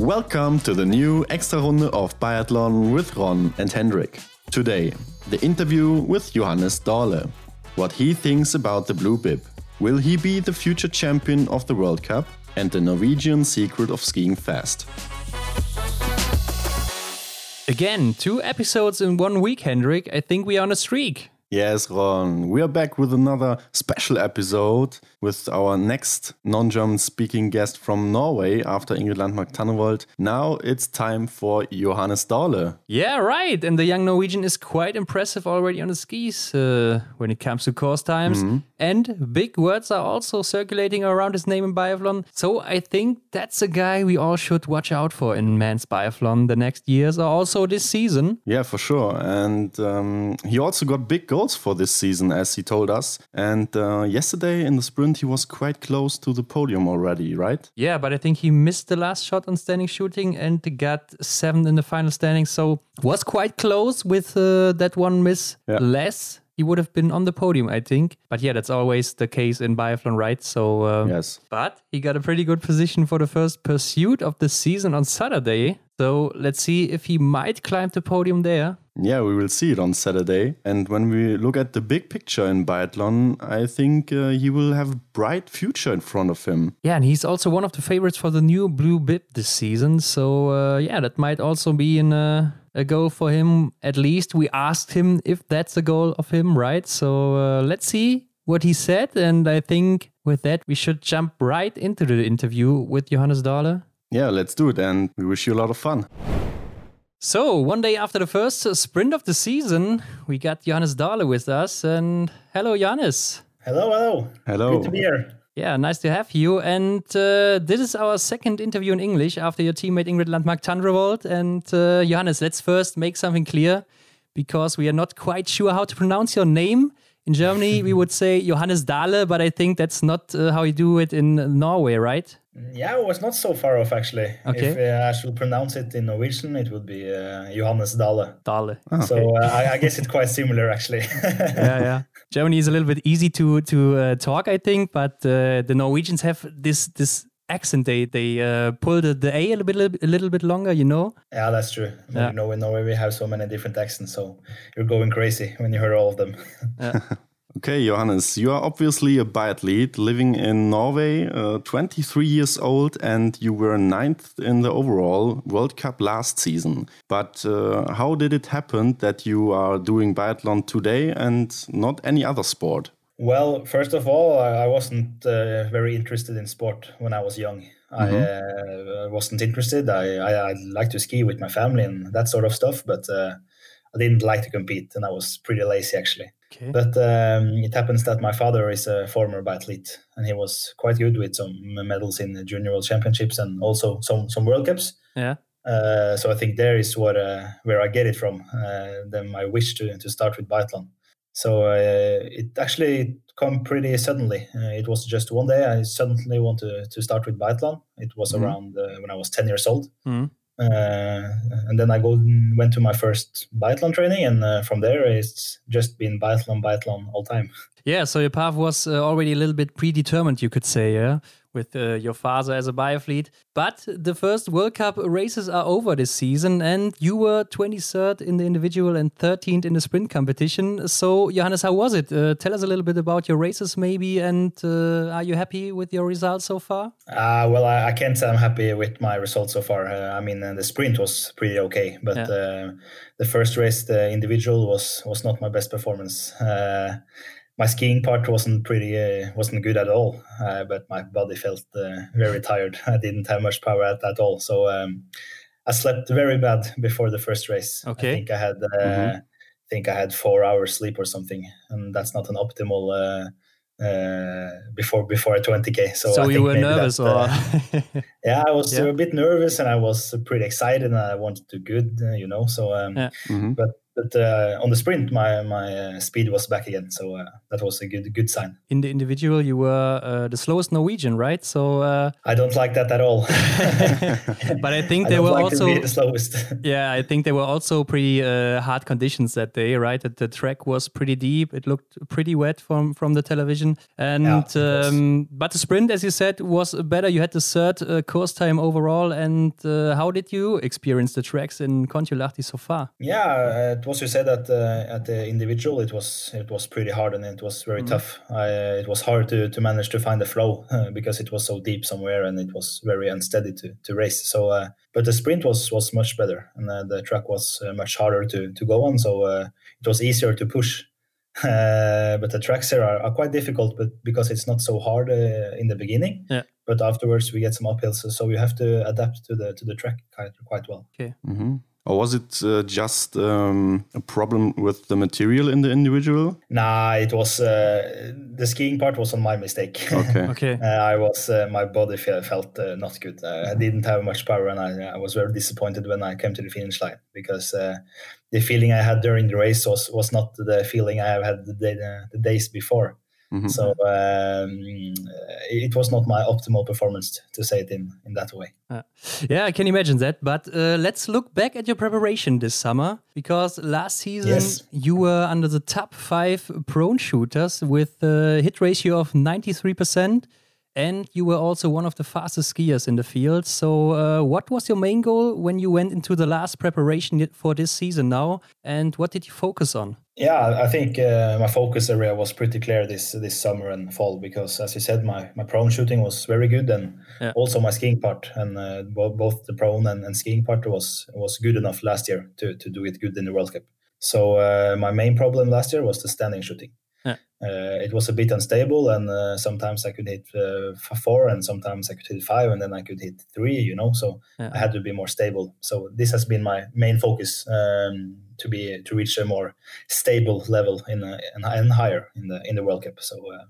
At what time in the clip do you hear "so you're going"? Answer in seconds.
154.12-155.10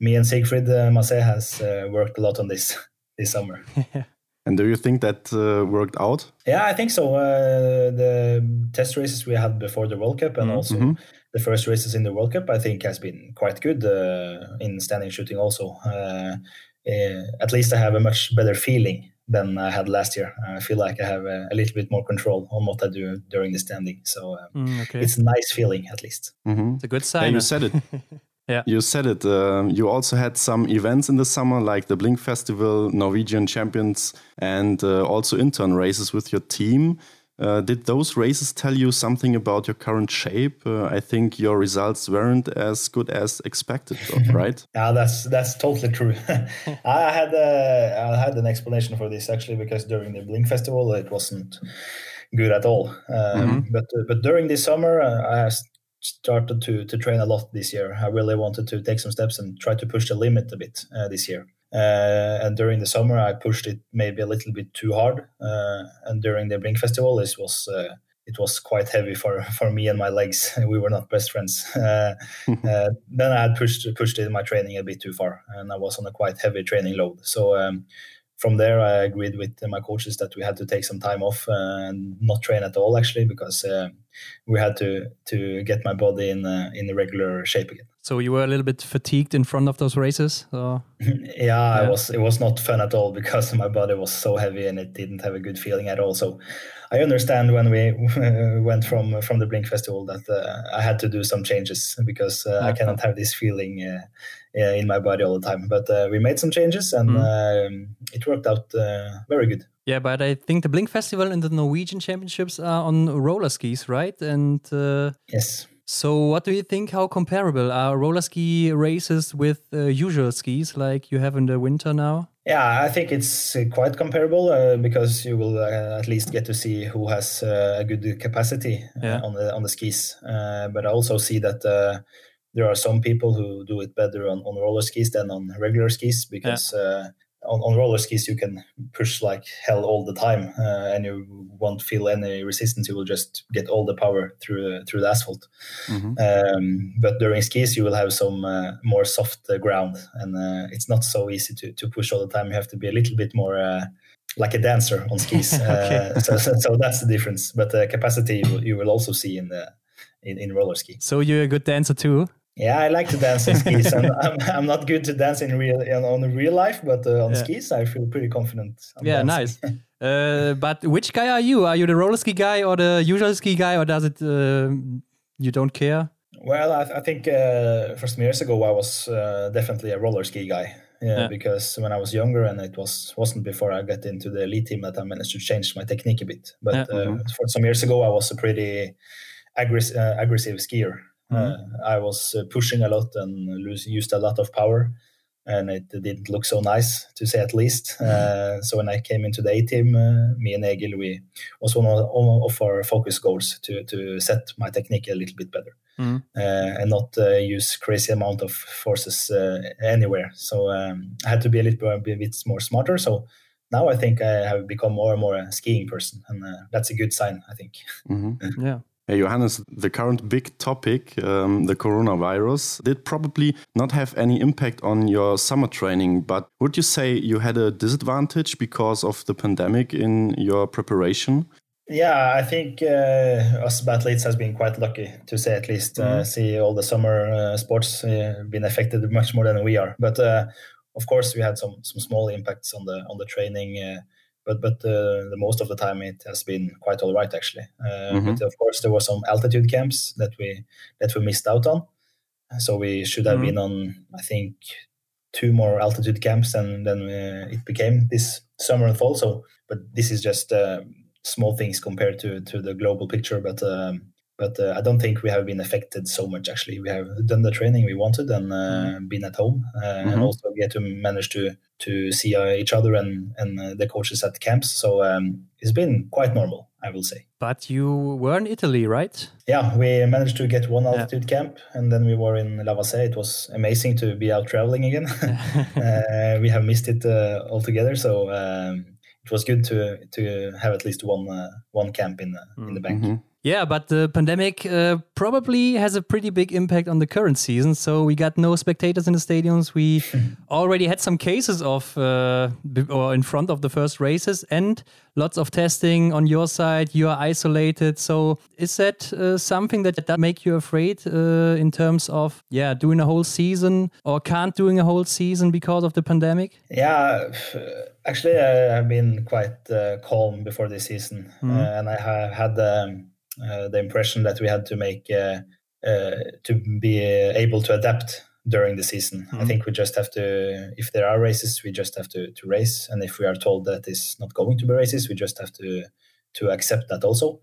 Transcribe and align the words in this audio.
me 0.00 0.16
and 0.16 0.26
Siegfried 0.26 0.68
uh, 0.68 0.90
Mazet 0.90 1.22
has 1.22 1.60
uh, 1.60 1.88
worked 1.90 2.18
a 2.18 2.20
lot 2.20 2.38
on 2.38 2.48
this 2.48 2.78
this 3.18 3.30
summer. 3.32 3.64
And 4.46 4.58
do 4.58 4.64
you 4.68 4.76
think 4.76 5.00
that 5.00 5.32
uh, 5.32 5.64
worked 5.64 5.96
out? 5.98 6.30
Yeah, 6.46 6.70
I 6.70 6.74
think 6.74 6.90
so. 6.90 7.14
Uh, 7.14 7.90
the 7.96 8.42
test 8.72 8.96
races 8.96 9.26
we 9.26 9.34
had 9.36 9.58
before 9.58 9.88
the 9.88 9.96
World 9.96 10.20
Cup 10.20 10.36
and 10.38 10.50
Mhm. 10.50 10.56
also 10.56 10.74
Mhm. 10.76 10.96
The 11.34 11.40
first 11.40 11.66
races 11.66 11.94
in 11.94 12.02
the 12.04 12.12
World 12.12 12.32
Cup, 12.32 12.48
I 12.48 12.58
think 12.58 12.82
has 12.84 12.98
been 12.98 13.32
quite 13.34 13.60
good 13.60 13.84
uh, 13.84 14.56
in 14.60 14.80
standing 14.80 15.10
shooting. 15.10 15.36
Also, 15.36 15.76
uh, 15.84 16.36
uh, 16.86 17.22
at 17.40 17.52
least 17.52 17.72
I 17.72 17.76
have 17.78 17.94
a 17.94 18.00
much 18.00 18.34
better 18.36 18.54
feeling 18.54 19.10
than 19.26 19.58
I 19.58 19.70
had 19.70 19.88
last 19.88 20.16
year. 20.16 20.32
I 20.56 20.60
feel 20.60 20.76
like 20.78 21.00
I 21.00 21.06
have 21.06 21.24
a, 21.26 21.48
a 21.50 21.54
little 21.54 21.74
bit 21.74 21.90
more 21.90 22.04
control 22.04 22.46
on 22.50 22.66
what 22.66 22.82
I 22.82 22.88
do 22.88 23.18
during 23.30 23.52
the 23.52 23.58
standing. 23.58 24.00
So 24.04 24.34
uh, 24.34 24.46
Mm, 24.54 24.82
okay. 24.82 25.00
it's 25.00 25.18
a 25.18 25.22
nice 25.22 25.50
feeling, 25.52 25.86
at 25.92 26.02
least. 26.02 26.32
Mhm. 26.46 26.74
It's 26.76 26.84
a 26.84 26.88
good 26.88 27.02
Yeah, 27.02 27.06
sign. 27.20 27.32
you 27.32 27.38
uh, 27.38 27.40
said 27.40 27.62
it. 27.64 27.72
Yeah. 28.46 28.62
You 28.66 28.82
said 28.82 29.06
it. 29.06 29.24
Um, 29.24 29.70
you 29.70 29.88
also 29.88 30.16
had 30.16 30.36
some 30.36 30.68
events 30.68 31.08
in 31.08 31.16
the 31.16 31.24
summer, 31.24 31.62
like 31.74 31.86
the 31.86 31.96
Blink 31.96 32.18
Festival, 32.18 32.90
Norwegian 32.92 33.46
Champions, 33.46 34.12
and 34.36 34.84
uh, 34.84 35.02
also 35.14 35.38
intern 35.38 35.72
races 35.72 36.12
with 36.12 36.30
your 36.30 36.42
team. 36.42 36.98
Uh, 37.38 37.60
did 37.60 37.86
those 37.86 38.16
races 38.16 38.52
tell 38.52 38.74
you 38.74 38.92
something 38.92 39.34
about 39.34 39.66
your 39.66 39.74
current 39.74 40.10
shape? 40.10 40.64
Uh, 40.64 40.84
I 40.84 41.00
think 41.00 41.38
your 41.38 41.58
results 41.58 42.08
weren't 42.08 42.48
as 42.48 42.88
good 42.88 43.10
as 43.10 43.40
expected, 43.44 43.98
right? 44.32 44.64
Yeah, 44.74 44.92
that's 44.92 45.24
that's 45.24 45.58
totally 45.58 45.92
true. 45.92 46.14
I 46.84 47.10
had 47.10 47.34
uh, 47.34 48.12
I 48.12 48.16
had 48.16 48.34
an 48.36 48.46
explanation 48.46 48.96
for 48.96 49.08
this 49.08 49.28
actually 49.28 49.56
because 49.56 49.84
during 49.84 50.12
the 50.12 50.22
Blink 50.22 50.46
Festival 50.46 50.92
it 50.94 51.10
wasn't 51.10 51.58
good 52.36 52.52
at 52.52 52.64
all. 52.64 52.94
Um, 53.08 53.66
But 53.70 53.84
uh, 53.98 54.04
but 54.06 54.22
during 54.22 54.46
this 54.46 54.62
summer 54.62 55.00
uh, 55.00 55.46
I 55.46 55.50
started 56.00 56.62
to 56.62 56.84
to 56.84 56.98
train 56.98 57.18
a 57.18 57.26
lot 57.26 57.52
this 57.52 57.72
year. 57.72 57.98
I 58.00 58.06
really 58.08 58.36
wanted 58.36 58.68
to 58.68 58.80
take 58.80 59.00
some 59.00 59.12
steps 59.12 59.40
and 59.40 59.58
try 59.58 59.74
to 59.74 59.86
push 59.86 60.08
the 60.08 60.14
limit 60.14 60.52
a 60.52 60.56
bit 60.56 60.86
uh, 60.96 61.08
this 61.08 61.28
year. 61.28 61.46
Uh, 61.74 62.38
and 62.42 62.56
during 62.56 62.78
the 62.78 62.86
summer 62.86 63.18
I 63.18 63.32
pushed 63.32 63.66
it 63.66 63.80
maybe 63.92 64.22
a 64.22 64.26
little 64.26 64.52
bit 64.52 64.72
too 64.74 64.92
hard. 64.92 65.26
Uh, 65.40 65.84
and 66.06 66.22
during 66.22 66.48
the 66.48 66.58
Blink 66.58 66.78
Festival 66.78 67.16
this 67.16 67.36
was. 67.36 67.68
Uh, 67.68 67.96
it 68.26 68.38
was 68.38 68.58
quite 68.58 68.88
heavy 68.88 69.14
for, 69.14 69.42
for 69.58 69.70
me 69.70 69.88
and 69.88 69.98
my 69.98 70.08
legs. 70.08 70.58
We 70.66 70.78
were 70.78 70.90
not 70.90 71.10
best 71.10 71.30
friends. 71.30 71.64
Uh, 71.76 72.14
uh, 72.48 72.90
then 73.08 73.32
I 73.32 73.42
had 73.42 73.56
pushed 73.56 73.86
pushed 73.96 74.18
in 74.18 74.32
my 74.32 74.42
training 74.42 74.78
a 74.78 74.82
bit 74.82 75.00
too 75.00 75.12
far, 75.12 75.42
and 75.48 75.70
I 75.72 75.76
was 75.76 75.98
on 75.98 76.06
a 76.06 76.10
quite 76.10 76.38
heavy 76.38 76.62
training 76.62 76.96
load. 76.96 77.24
So 77.26 77.56
um, 77.56 77.84
from 78.36 78.56
there, 78.56 78.80
I 78.80 79.04
agreed 79.04 79.36
with 79.36 79.56
my 79.68 79.80
coaches 79.80 80.16
that 80.18 80.34
we 80.36 80.42
had 80.42 80.56
to 80.58 80.66
take 80.66 80.84
some 80.84 81.00
time 81.00 81.22
off 81.22 81.44
and 81.48 82.16
not 82.20 82.42
train 82.42 82.62
at 82.62 82.76
all, 82.76 82.96
actually, 82.96 83.26
because 83.26 83.64
uh, 83.64 83.88
we 84.46 84.58
had 84.58 84.76
to 84.78 85.06
to 85.26 85.62
get 85.62 85.84
my 85.84 85.94
body 85.94 86.30
in 86.30 86.46
uh, 86.46 86.70
in 86.74 86.86
the 86.86 86.94
regular 86.94 87.44
shape 87.44 87.70
again. 87.70 87.86
So 88.06 88.18
you 88.20 88.32
were 88.32 88.44
a 88.44 88.46
little 88.46 88.64
bit 88.64 88.82
fatigued 88.82 89.34
in 89.34 89.44
front 89.44 89.68
of 89.68 89.76
those 89.78 89.96
races. 90.00 90.46
Or? 90.52 90.82
yeah, 91.00 91.44
Yeah. 91.44 91.84
it 91.84 91.90
was 91.90 92.10
it 92.10 92.20
was 92.20 92.38
not 92.40 92.60
fun 92.60 92.80
at 92.80 92.92
all 92.94 93.12
because 93.12 93.56
my 93.56 93.68
body 93.68 93.94
was 93.94 94.12
so 94.12 94.36
heavy 94.36 94.66
and 94.68 94.78
it 94.78 94.92
didn't 94.92 95.22
have 95.24 95.34
a 95.36 95.40
good 95.40 95.58
feeling 95.58 95.88
at 95.88 95.98
all. 95.98 96.14
So 96.14 96.38
I 96.92 96.98
understand 97.02 97.52
when 97.52 97.70
we 97.70 97.92
went 98.70 98.84
from 98.84 99.20
from 99.22 99.38
the 99.40 99.46
Blink 99.46 99.66
Festival 99.66 100.04
that 100.06 100.28
uh, 100.28 100.76
I 100.78 100.82
had 100.82 100.98
to 100.98 101.08
do 101.08 101.24
some 101.24 101.42
changes 101.44 101.96
because 102.04 102.46
uh, 102.46 102.50
I 102.50 102.56
Uh-huh. 102.58 102.72
cannot 102.78 103.00
have 103.00 103.14
this 103.16 103.34
feeling 103.34 103.80
uh, 103.82 104.00
in 104.80 104.86
my 104.86 105.00
body 105.00 105.24
all 105.24 105.40
the 105.40 105.46
time. 105.50 105.68
But 105.68 105.88
uh, 105.90 106.08
we 106.12 106.18
made 106.18 106.38
some 106.38 106.50
changes 106.52 106.92
and 106.92 107.10
um, 107.16 107.96
it 108.12 108.26
worked 108.26 108.46
out 108.46 108.74
uh, 108.74 109.08
very 109.28 109.46
good. 109.46 109.64
Yeah, 109.86 110.00
but 110.02 110.20
I 110.22 110.34
think 110.46 110.62
the 110.62 110.68
Blink 110.68 110.90
Festival 110.90 111.32
and 111.32 111.42
the 111.42 111.48
Norwegian 111.50 112.00
Championships 112.00 112.58
are 112.60 112.84
on 112.88 113.08
roller 113.22 113.50
skis, 113.50 113.88
right? 113.88 114.22
And 114.22 114.60
uh, 114.72 115.10
Yes. 115.32 115.68
So, 115.86 116.16
what 116.16 116.44
do 116.44 116.52
you 116.52 116.62
think? 116.62 116.90
How 116.90 117.06
comparable 117.06 117.70
are 117.70 117.98
roller 117.98 118.22
ski 118.22 118.72
races 118.72 119.34
with 119.34 119.60
uh, 119.72 119.80
usual 119.86 120.32
skis 120.32 120.76
like 120.76 121.12
you 121.12 121.18
have 121.18 121.36
in 121.36 121.46
the 121.46 121.58
winter 121.58 121.92
now? 121.92 122.28
Yeah, 122.46 122.82
I 122.82 122.88
think 122.88 123.10
it's 123.10 123.56
uh, 123.56 123.64
quite 123.72 123.96
comparable 123.96 124.50
uh, 124.50 124.76
because 124.76 125.24
you 125.24 125.36
will 125.38 125.58
uh, 125.58 125.98
at 125.98 126.08
least 126.08 126.30
get 126.30 126.44
to 126.46 126.54
see 126.54 126.84
who 126.84 127.08
has 127.08 127.42
uh, 127.42 127.76
a 127.80 127.84
good 127.84 128.20
capacity 128.20 128.84
uh, 128.96 129.00
Yeah. 129.06 129.20
on 129.22 129.34
the 129.34 129.54
on 129.54 129.62
the 129.62 129.68
skis. 129.68 130.16
Uh, 130.22 130.68
but 130.68 130.84
I 130.86 130.90
also 130.90 131.18
see 131.18 131.38
that 131.40 131.64
uh, 131.64 132.00
there 132.54 132.66
are 132.68 132.74
some 132.76 133.00
people 133.00 133.34
who 133.34 133.64
do 133.66 133.80
it 133.80 133.94
better 133.94 134.28
on, 134.28 134.38
on 134.40 134.60
roller 134.60 134.82
skis 134.82 135.10
than 135.10 135.30
on 135.30 135.48
regular 135.58 135.88
skis 135.88 136.26
because 136.30 136.72
uh, 136.74 137.08
on, 137.46 137.60
on 137.60 137.76
roller 137.76 137.98
skis 137.98 138.28
you 138.28 138.36
can 138.36 138.64
push 138.92 139.22
like 139.22 139.44
hell 139.66 139.84
all 139.84 140.04
the 140.04 140.14
time 140.14 140.52
uh, 140.58 140.92
and 140.94 141.04
you 141.04 141.26
won't 141.58 141.82
feel 141.82 142.08
any 142.08 142.42
resistance. 142.44 142.88
You 142.88 142.96
will 142.96 143.04
just 143.04 143.44
get 143.52 143.68
all 143.68 143.84
the 143.84 143.94
power 143.94 144.34
through 144.40 144.84
through 144.84 145.00
the 145.00 145.08
asphalt. 145.08 145.48
Mhm. 145.88 146.14
Um, 146.18 146.94
but 147.00 147.18
during 147.18 147.42
skis, 147.42 147.76
you 147.76 147.84
will 147.84 147.94
have 147.94 148.12
some 148.12 148.44
uh, 148.44 148.72
more 148.82 149.04
soft 149.04 149.48
uh, 149.50 149.58
ground, 149.58 149.96
and 150.14 150.36
uh, 150.36 150.68
it's 150.72 150.88
not 150.88 151.04
so 151.04 151.30
easy 151.30 151.54
to, 151.54 151.72
to 151.72 151.88
push 151.88 152.12
all 152.12 152.26
the 152.26 152.32
time. 152.32 152.48
You 152.48 152.54
have 152.54 152.68
to 152.68 152.76
be 152.76 152.88
a 152.88 152.92
little 152.92 153.16
bit 153.16 153.34
more 153.34 153.56
uh, 153.56 153.84
like 154.36 154.54
a 154.54 154.58
dancer 154.58 155.06
on 155.10 155.18
skis. 155.18 155.52
Okay. 155.60 156.12
uh, 156.16 156.20
so, 156.26 156.36
so, 156.36 156.52
so 156.58 156.76
that's 156.78 157.00
the 157.00 157.06
difference. 157.06 157.52
But 157.52 157.70
the 157.70 157.86
capacity 157.86 158.42
you 158.44 158.52
will, 158.52 158.64
you 158.64 158.76
will 158.76 158.90
also 158.90 159.12
see 159.12 159.38
in 159.38 159.48
the 159.48 159.72
in, 160.22 160.38
in 160.38 160.52
roller 160.52 160.74
ski. 160.74 160.96
So 161.00 161.20
you're 161.20 161.42
a 161.42 161.48
good 161.48 161.64
dancer 161.64 161.94
too. 161.94 162.26
Yeah, 162.56 162.78
I 162.78 162.88
like 162.88 163.08
to 163.08 163.16
dance 163.16 163.48
in 163.48 163.56
skis. 163.56 163.92
I'm, 163.92 164.04
I'm, 164.22 164.36
I'm, 164.42 164.66
not 164.66 164.86
good 164.86 165.02
to 165.04 165.12
dance 165.12 165.42
in 165.42 165.58
real 165.58 165.80
on 166.04 166.20
the 166.20 166.28
real 166.28 166.52
life, 166.52 166.80
but 166.84 167.04
uh, 167.06 167.24
on 167.24 167.32
yeah. 167.32 167.42
skis, 167.42 167.72
I 167.72 167.84
feel 167.84 168.06
pretty 168.06 168.28
confident. 168.28 168.80
yeah, 169.02 169.22
dancing. 169.22 169.26
nice. 169.26 169.58
uh, 170.00 170.54
but 170.54 170.84
which 170.84 171.12
guy 171.12 171.28
are 171.30 171.40
you? 171.40 171.66
Are 171.66 171.74
you 171.74 171.86
the 171.86 171.96
roller 171.96 172.16
ski 172.16 172.32
guy 172.32 172.62
or 172.62 172.76
the 172.76 173.02
usual 173.04 173.34
ski 173.34 173.56
guy, 173.56 173.76
or 173.76 173.84
does 173.84 174.04
it 174.04 174.22
uh, 174.22 174.70
you 175.38 175.50
don't 175.50 175.72
care? 175.72 176.10
Well, 176.42 176.72
I, 176.72 176.82
I 176.82 177.00
think 177.00 177.26
uh, 177.26 177.96
for 177.96 178.06
some 178.06 178.22
years 178.22 178.40
ago, 178.40 178.62
I 178.62 178.70
was 178.70 179.08
uh, 179.08 179.50
definitely 179.52 179.90
a 179.90 179.98
roller 179.98 180.22
ski 180.22 180.46
guy. 180.46 180.76
Yeah, 181.02 181.22
yeah, 181.22 181.28
because 181.28 181.76
when 181.78 181.92
I 181.92 181.96
was 181.96 182.14
younger, 182.14 182.44
and 182.44 182.60
it 182.60 182.76
was 182.76 183.12
wasn't 183.16 183.44
before 183.44 183.72
I 183.72 183.82
got 183.82 184.06
into 184.06 184.30
the 184.30 184.44
elite 184.44 184.66
team 184.66 184.82
that 184.82 184.96
I 184.96 185.02
managed 185.02 185.32
to 185.32 185.38
change 185.40 185.74
my 185.74 185.82
technique 185.82 186.22
a 186.22 186.24
bit. 186.24 186.52
But 186.62 186.74
yeah. 186.74 186.84
mm-hmm. 186.84 187.16
for 187.36 187.48
some 187.48 187.64
years 187.64 187.82
ago, 187.82 188.02
I 188.02 188.08
was 188.08 188.30
a 188.30 188.36
pretty 188.36 188.94
aggressive, 189.56 189.96
aggressive 189.96 190.56
skier. 190.58 191.00
Mm-hmm. 191.34 191.84
I 191.84 191.98
was 191.98 192.34
uh, 192.34 192.44
pushing 192.50 192.82
a 192.82 192.88
lot 192.88 193.08
and 193.14 193.64
lose, 193.64 193.86
used 193.86 194.12
a 194.12 194.18
lot 194.18 194.38
of 194.38 194.52
power 194.52 194.92
and 195.46 195.70
it 195.70 195.88
didn't 195.90 196.28
look 196.28 196.44
so 196.44 196.60
nice 196.60 197.06
to 197.16 197.26
say 197.26 197.38
at 197.38 197.54
least. 197.54 198.00
Uh, 198.00 198.62
so 198.62 198.78
when 198.78 198.88
I 198.88 199.00
came 199.00 199.24
into 199.24 199.42
the 199.42 199.50
A 199.50 199.62
team, 199.62 199.94
uh, 199.94 200.34
me 200.38 200.54
and 200.54 200.64
Egil, 200.64 200.98
we 200.98 201.20
was 201.60 201.76
one 201.76 201.86
of, 201.86 201.98
of, 201.98 202.62
our 202.62 202.82
focus 202.82 203.18
goals 203.18 203.58
to 203.62 203.84
to 203.84 204.20
set 204.20 204.52
my 204.56 204.70
technique 204.70 205.08
a 205.08 205.14
little 205.14 205.36
bit 205.36 205.50
better 205.50 205.76
mm. 205.98 206.22
uh, 206.36 206.80
and 206.80 206.90
not 206.90 207.16
uh, 207.18 207.36
use 207.36 207.76
crazy 207.76 208.12
amount 208.12 208.42
of 208.42 208.52
forces 208.52 209.30
uh, 209.30 209.60
anywhere. 209.82 210.30
So 210.34 210.70
um, 210.70 211.16
I 211.26 211.30
had 211.30 211.42
to 211.42 211.50
be 211.50 211.60
a 211.60 211.62
little 211.62 211.98
bit, 211.98 212.14
a 212.14 212.18
bit 212.18 212.36
more 212.46 212.60
smarter. 212.60 212.96
So 212.98 213.26
now 213.70 213.88
I 213.88 213.96
think 213.96 214.22
I 214.22 214.46
have 214.46 214.66
become 214.66 214.92
more 214.92 215.12
and 215.12 215.20
more 215.20 215.36
a 215.36 215.52
skiing 215.52 215.86
person, 215.86 216.22
and 216.28 216.44
uh, 216.44 216.62
that's 216.72 216.90
a 216.90 216.94
good 216.94 217.12
sign. 217.12 217.42
I 217.50 217.54
think. 217.54 217.74
Mm-hmm. 218.08 218.62
yeah. 218.66 218.78
Hey, 219.06 219.18
Johannes, 219.18 219.62
the 219.68 219.90
current 219.90 220.30
big 220.30 220.56
topic, 220.56 221.22
um, 221.22 221.64
the 221.64 221.76
coronavirus, 221.76 222.82
did 222.84 223.04
probably 223.04 223.54
not 223.74 223.92
have 223.92 224.16
any 224.16 224.40
impact 224.40 224.82
on 224.82 225.08
your 225.08 225.36
summer 225.36 225.66
training, 225.66 226.22
but 226.22 226.48
would 226.58 226.78
you 226.78 226.82
say 226.82 227.12
you 227.12 227.40
had 227.40 227.58
a 227.58 227.70
disadvantage 227.70 228.56
because 228.56 229.04
of 229.04 229.22
the 229.26 229.34
pandemic 229.34 229.92
in 229.92 230.30
your 230.38 230.66
preparation? 230.66 231.44
Yeah, 231.86 232.32
I 232.34 232.42
think 232.42 232.80
uh, 232.80 233.66
us 233.66 233.86
athletes 233.86 234.24
has 234.24 234.36
been 234.36 234.54
quite 234.54 234.78
lucky 234.78 235.12
to 235.26 235.36
say 235.36 235.54
at 235.54 235.68
least. 235.68 235.98
Mm 235.98 236.04
-hmm. 236.04 236.10
uh, 236.10 236.14
mm-hmm. 236.14 236.24
see 236.24 236.60
all 236.60 236.74
the 236.74 236.82
summer 236.82 237.28
uh, 237.28 237.56
sports 237.58 238.04
uh, 238.04 238.32
been 238.48 238.64
affected 238.64 239.10
much 239.10 239.34
more 239.34 239.52
than 239.52 239.64
we 239.64 239.80
are, 239.80 239.94
but 239.98 240.18
uh, 240.18 240.44
of 240.94 241.04
course 241.04 241.36
we 241.36 241.44
had 241.44 241.58
some 241.58 241.74
some 241.82 242.00
small 242.00 242.28
impacts 242.30 242.74
on 242.74 242.84
the 242.86 243.04
on 243.10 243.18
the 243.18 243.26
training 243.26 243.70
uh, 243.76 244.00
but 244.44 244.60
but 244.60 244.84
uh, 244.84 245.28
the 245.30 245.36
most 245.36 245.60
of 245.60 245.68
the 245.68 245.76
time 245.76 246.02
it 246.02 246.22
has 246.26 246.42
been 246.42 246.70
quite 246.80 247.00
all 247.00 247.14
right 247.14 247.32
actually. 247.32 247.66
Uh, 247.80 248.12
mm-hmm. 248.12 248.26
But 248.26 248.42
of 248.42 248.56
course 248.58 248.80
there 248.80 248.92
were 248.92 249.00
some 249.00 249.22
altitude 249.28 249.70
camps 249.70 250.12
that 250.16 250.32
we 250.38 250.64
that 251.00 251.14
we 251.14 251.22
missed 251.22 251.46
out 251.46 251.66
on, 251.66 251.86
so 252.58 252.76
we 252.76 253.04
should 253.04 253.26
have 253.26 253.36
mm-hmm. 253.36 253.46
been 253.46 253.58
on 253.58 254.06
I 254.18 254.22
think 254.22 254.54
two 255.32 255.52
more 255.52 255.80
altitude 255.80 256.22
camps 256.22 256.54
and 256.54 256.86
then 256.86 257.02
uh, 257.02 257.48
it 257.50 257.64
became 257.64 258.08
this 258.10 258.40
summer 258.58 258.86
and 258.86 258.96
fall. 258.96 259.14
So 259.14 259.44
but 259.68 259.78
this 259.94 260.10
is 260.10 260.20
just 260.20 260.52
uh, 260.52 260.82
small 261.22 261.56
things 261.56 261.80
compared 261.80 262.18
to 262.20 262.40
to 262.40 262.62
the 262.62 262.74
global 262.74 263.08
picture, 263.08 263.40
but. 263.40 263.62
Um, 263.62 264.13
but 264.36 264.58
uh, 264.58 264.74
I 264.76 264.80
don't 264.80 264.98
think 264.98 265.22
we 265.22 265.30
have 265.30 265.46
been 265.46 265.60
affected 265.60 266.08
so 266.08 266.26
much. 266.26 266.48
Actually, 266.48 266.80
we 266.80 266.88
have 266.88 267.06
done 267.26 267.42
the 267.42 267.50
training 267.50 267.84
we 267.84 267.94
wanted 267.94 268.28
and 268.30 268.52
uh, 268.52 268.56
mm-hmm. 268.56 269.06
been 269.06 269.24
at 269.24 269.36
home, 269.36 269.64
uh, 269.76 269.86
mm-hmm. 269.86 270.08
and 270.08 270.22
also 270.22 270.50
get 270.58 270.72
to 270.72 270.80
manage 270.80 271.28
to 271.30 271.56
to 271.80 272.12
see 272.12 272.34
uh, 272.34 272.50
each 272.50 272.72
other 272.72 272.94
and 272.94 273.32
and 273.38 273.60
uh, 273.60 273.74
the 273.74 273.88
coaches 273.88 274.24
at 274.24 274.32
the 274.32 274.40
camps. 274.40 274.70
So 274.70 275.04
um, 275.04 275.46
it's 275.60 275.72
been 275.72 276.08
quite 276.10 276.34
normal, 276.34 276.70
I 276.82 276.90
will 276.90 277.04
say. 277.04 277.26
But 277.38 277.70
you 277.70 278.16
were 278.16 278.36
in 278.36 278.46
Italy, 278.46 278.86
right? 278.86 279.30
Yeah, 279.46 279.76
we 279.76 280.04
managed 280.06 280.36
to 280.38 280.48
get 280.48 280.68
one 280.68 280.86
altitude 280.86 281.30
yeah. 281.30 281.36
camp, 281.36 281.58
and 281.72 281.92
then 281.92 282.04
we 282.04 282.16
were 282.16 282.34
in 282.36 282.58
Lavazè. 282.58 283.06
It 283.10 283.16
was 283.16 283.50
amazing 283.54 283.96
to 283.98 284.16
be 284.16 284.32
out 284.32 284.48
traveling 284.48 284.84
again. 284.84 285.06
Uh, 285.84 286.38
we 286.40 286.48
have 286.48 286.64
missed 286.64 286.88
it 286.88 287.04
altogether, 287.06 287.94
so. 287.94 288.30
Um, 288.30 288.86
it 289.24 289.30
was 289.30 289.42
good 289.42 289.64
to 289.64 289.98
to 290.12 290.52
have 290.60 290.74
at 290.74 290.84
least 290.84 291.02
one 291.02 291.26
one 291.70 291.92
camp 291.92 292.20
in 292.20 292.32
the 292.32 292.42
in 292.58 292.74
the 292.74 292.80
bank. 292.80 293.02
Mm-hmm. 293.02 293.14
Yeah, 293.44 293.66
but 293.66 293.88
the 293.88 294.08
pandemic 294.08 294.64
uh, 294.64 294.96
probably 295.14 295.74
has 295.74 295.94
a 295.94 296.00
pretty 296.00 296.30
big 296.30 296.50
impact 296.50 296.88
on 296.88 296.98
the 296.98 297.06
current 297.06 297.36
season. 297.36 297.74
So 297.74 298.02
we 298.02 298.14
got 298.14 298.38
no 298.38 298.56
spectators 298.56 299.06
in 299.06 299.12
the 299.12 299.18
stadiums. 299.18 299.74
We 299.74 300.02
already 300.50 300.86
had 300.86 300.98
some 300.98 301.18
cases 301.18 301.60
of 301.60 301.96
uh, 301.98 302.48
or 302.88 303.12
in 303.12 303.22
front 303.22 303.50
of 303.50 303.60
the 303.60 303.68
first 303.68 304.00
races, 304.00 304.44
and 304.44 304.82
lots 305.14 305.36
of 305.36 305.50
testing 305.50 306.10
on 306.14 306.26
your 306.26 306.48
side. 306.48 306.94
You 306.94 307.10
are 307.10 307.18
isolated. 307.20 307.98
So 307.98 308.38
is 308.56 308.74
that 308.78 309.12
uh, 309.12 309.36
something 309.36 309.82
that 309.82 310.06
that 310.06 310.18
make 310.18 310.46
you 310.46 310.54
afraid 310.54 311.06
uh, 311.06 311.60
in 311.60 311.70
terms 311.70 312.08
of 312.08 312.42
yeah 312.48 312.72
doing 312.72 312.98
a 312.98 313.04
whole 313.04 313.24
season 313.24 313.90
or 314.04 314.20
can't 314.20 314.56
doing 314.56 314.80
a 314.80 314.84
whole 314.84 315.04
season 315.04 315.50
because 315.50 315.84
of 315.84 315.92
the 315.92 316.02
pandemic? 316.02 316.60
Yeah. 316.70 317.30
Actually, 318.06 318.38
I 318.38 318.74
have 318.76 318.88
been 318.88 319.26
quite 319.26 319.70
uh, 319.70 319.98
calm 319.98 320.44
before 320.44 320.68
this 320.68 320.86
season, 320.86 321.30
mm 321.42 321.54
and 321.54 321.88
I 321.88 321.96
have 321.96 322.32
had 322.32 322.58
um, 322.58 323.10
the 323.36 323.78
impression 323.78 324.22
that 324.22 324.40
we 324.40 324.48
had 324.48 324.66
to 324.66 324.76
make 324.76 325.10
uh, 325.10 325.40
uh, 325.86 326.16
to 326.44 326.54
be 326.80 326.98
able 327.00 327.62
to 327.62 327.74
adapt 327.74 328.22
during 328.46 328.76
the 328.76 328.84
season. 328.84 329.26
Mm-hmm. 329.26 329.40
I 329.40 329.44
think 329.44 329.66
we 329.66 329.72
just 329.72 329.96
have 329.96 330.10
to, 330.12 330.72
if 330.76 330.92
there 330.92 331.08
are 331.08 331.20
races, 331.20 331.62
we 331.64 331.72
just 331.72 331.96
have 331.96 332.08
to 332.10 332.30
to 332.32 332.46
race, 332.46 332.88
and 332.90 333.02
if 333.02 333.18
we 333.18 333.26
are 333.26 333.34
told 333.34 333.64
that 333.64 333.88
it's 333.88 334.18
not 334.20 334.34
going 334.34 334.58
to 334.58 334.66
be 334.66 334.72
races, 334.72 335.08
we 335.08 335.14
just 335.14 335.38
have 335.38 335.52
to 335.52 335.84
to 336.34 336.50
accept 336.50 336.88
that 336.88 337.04
also. 337.04 337.40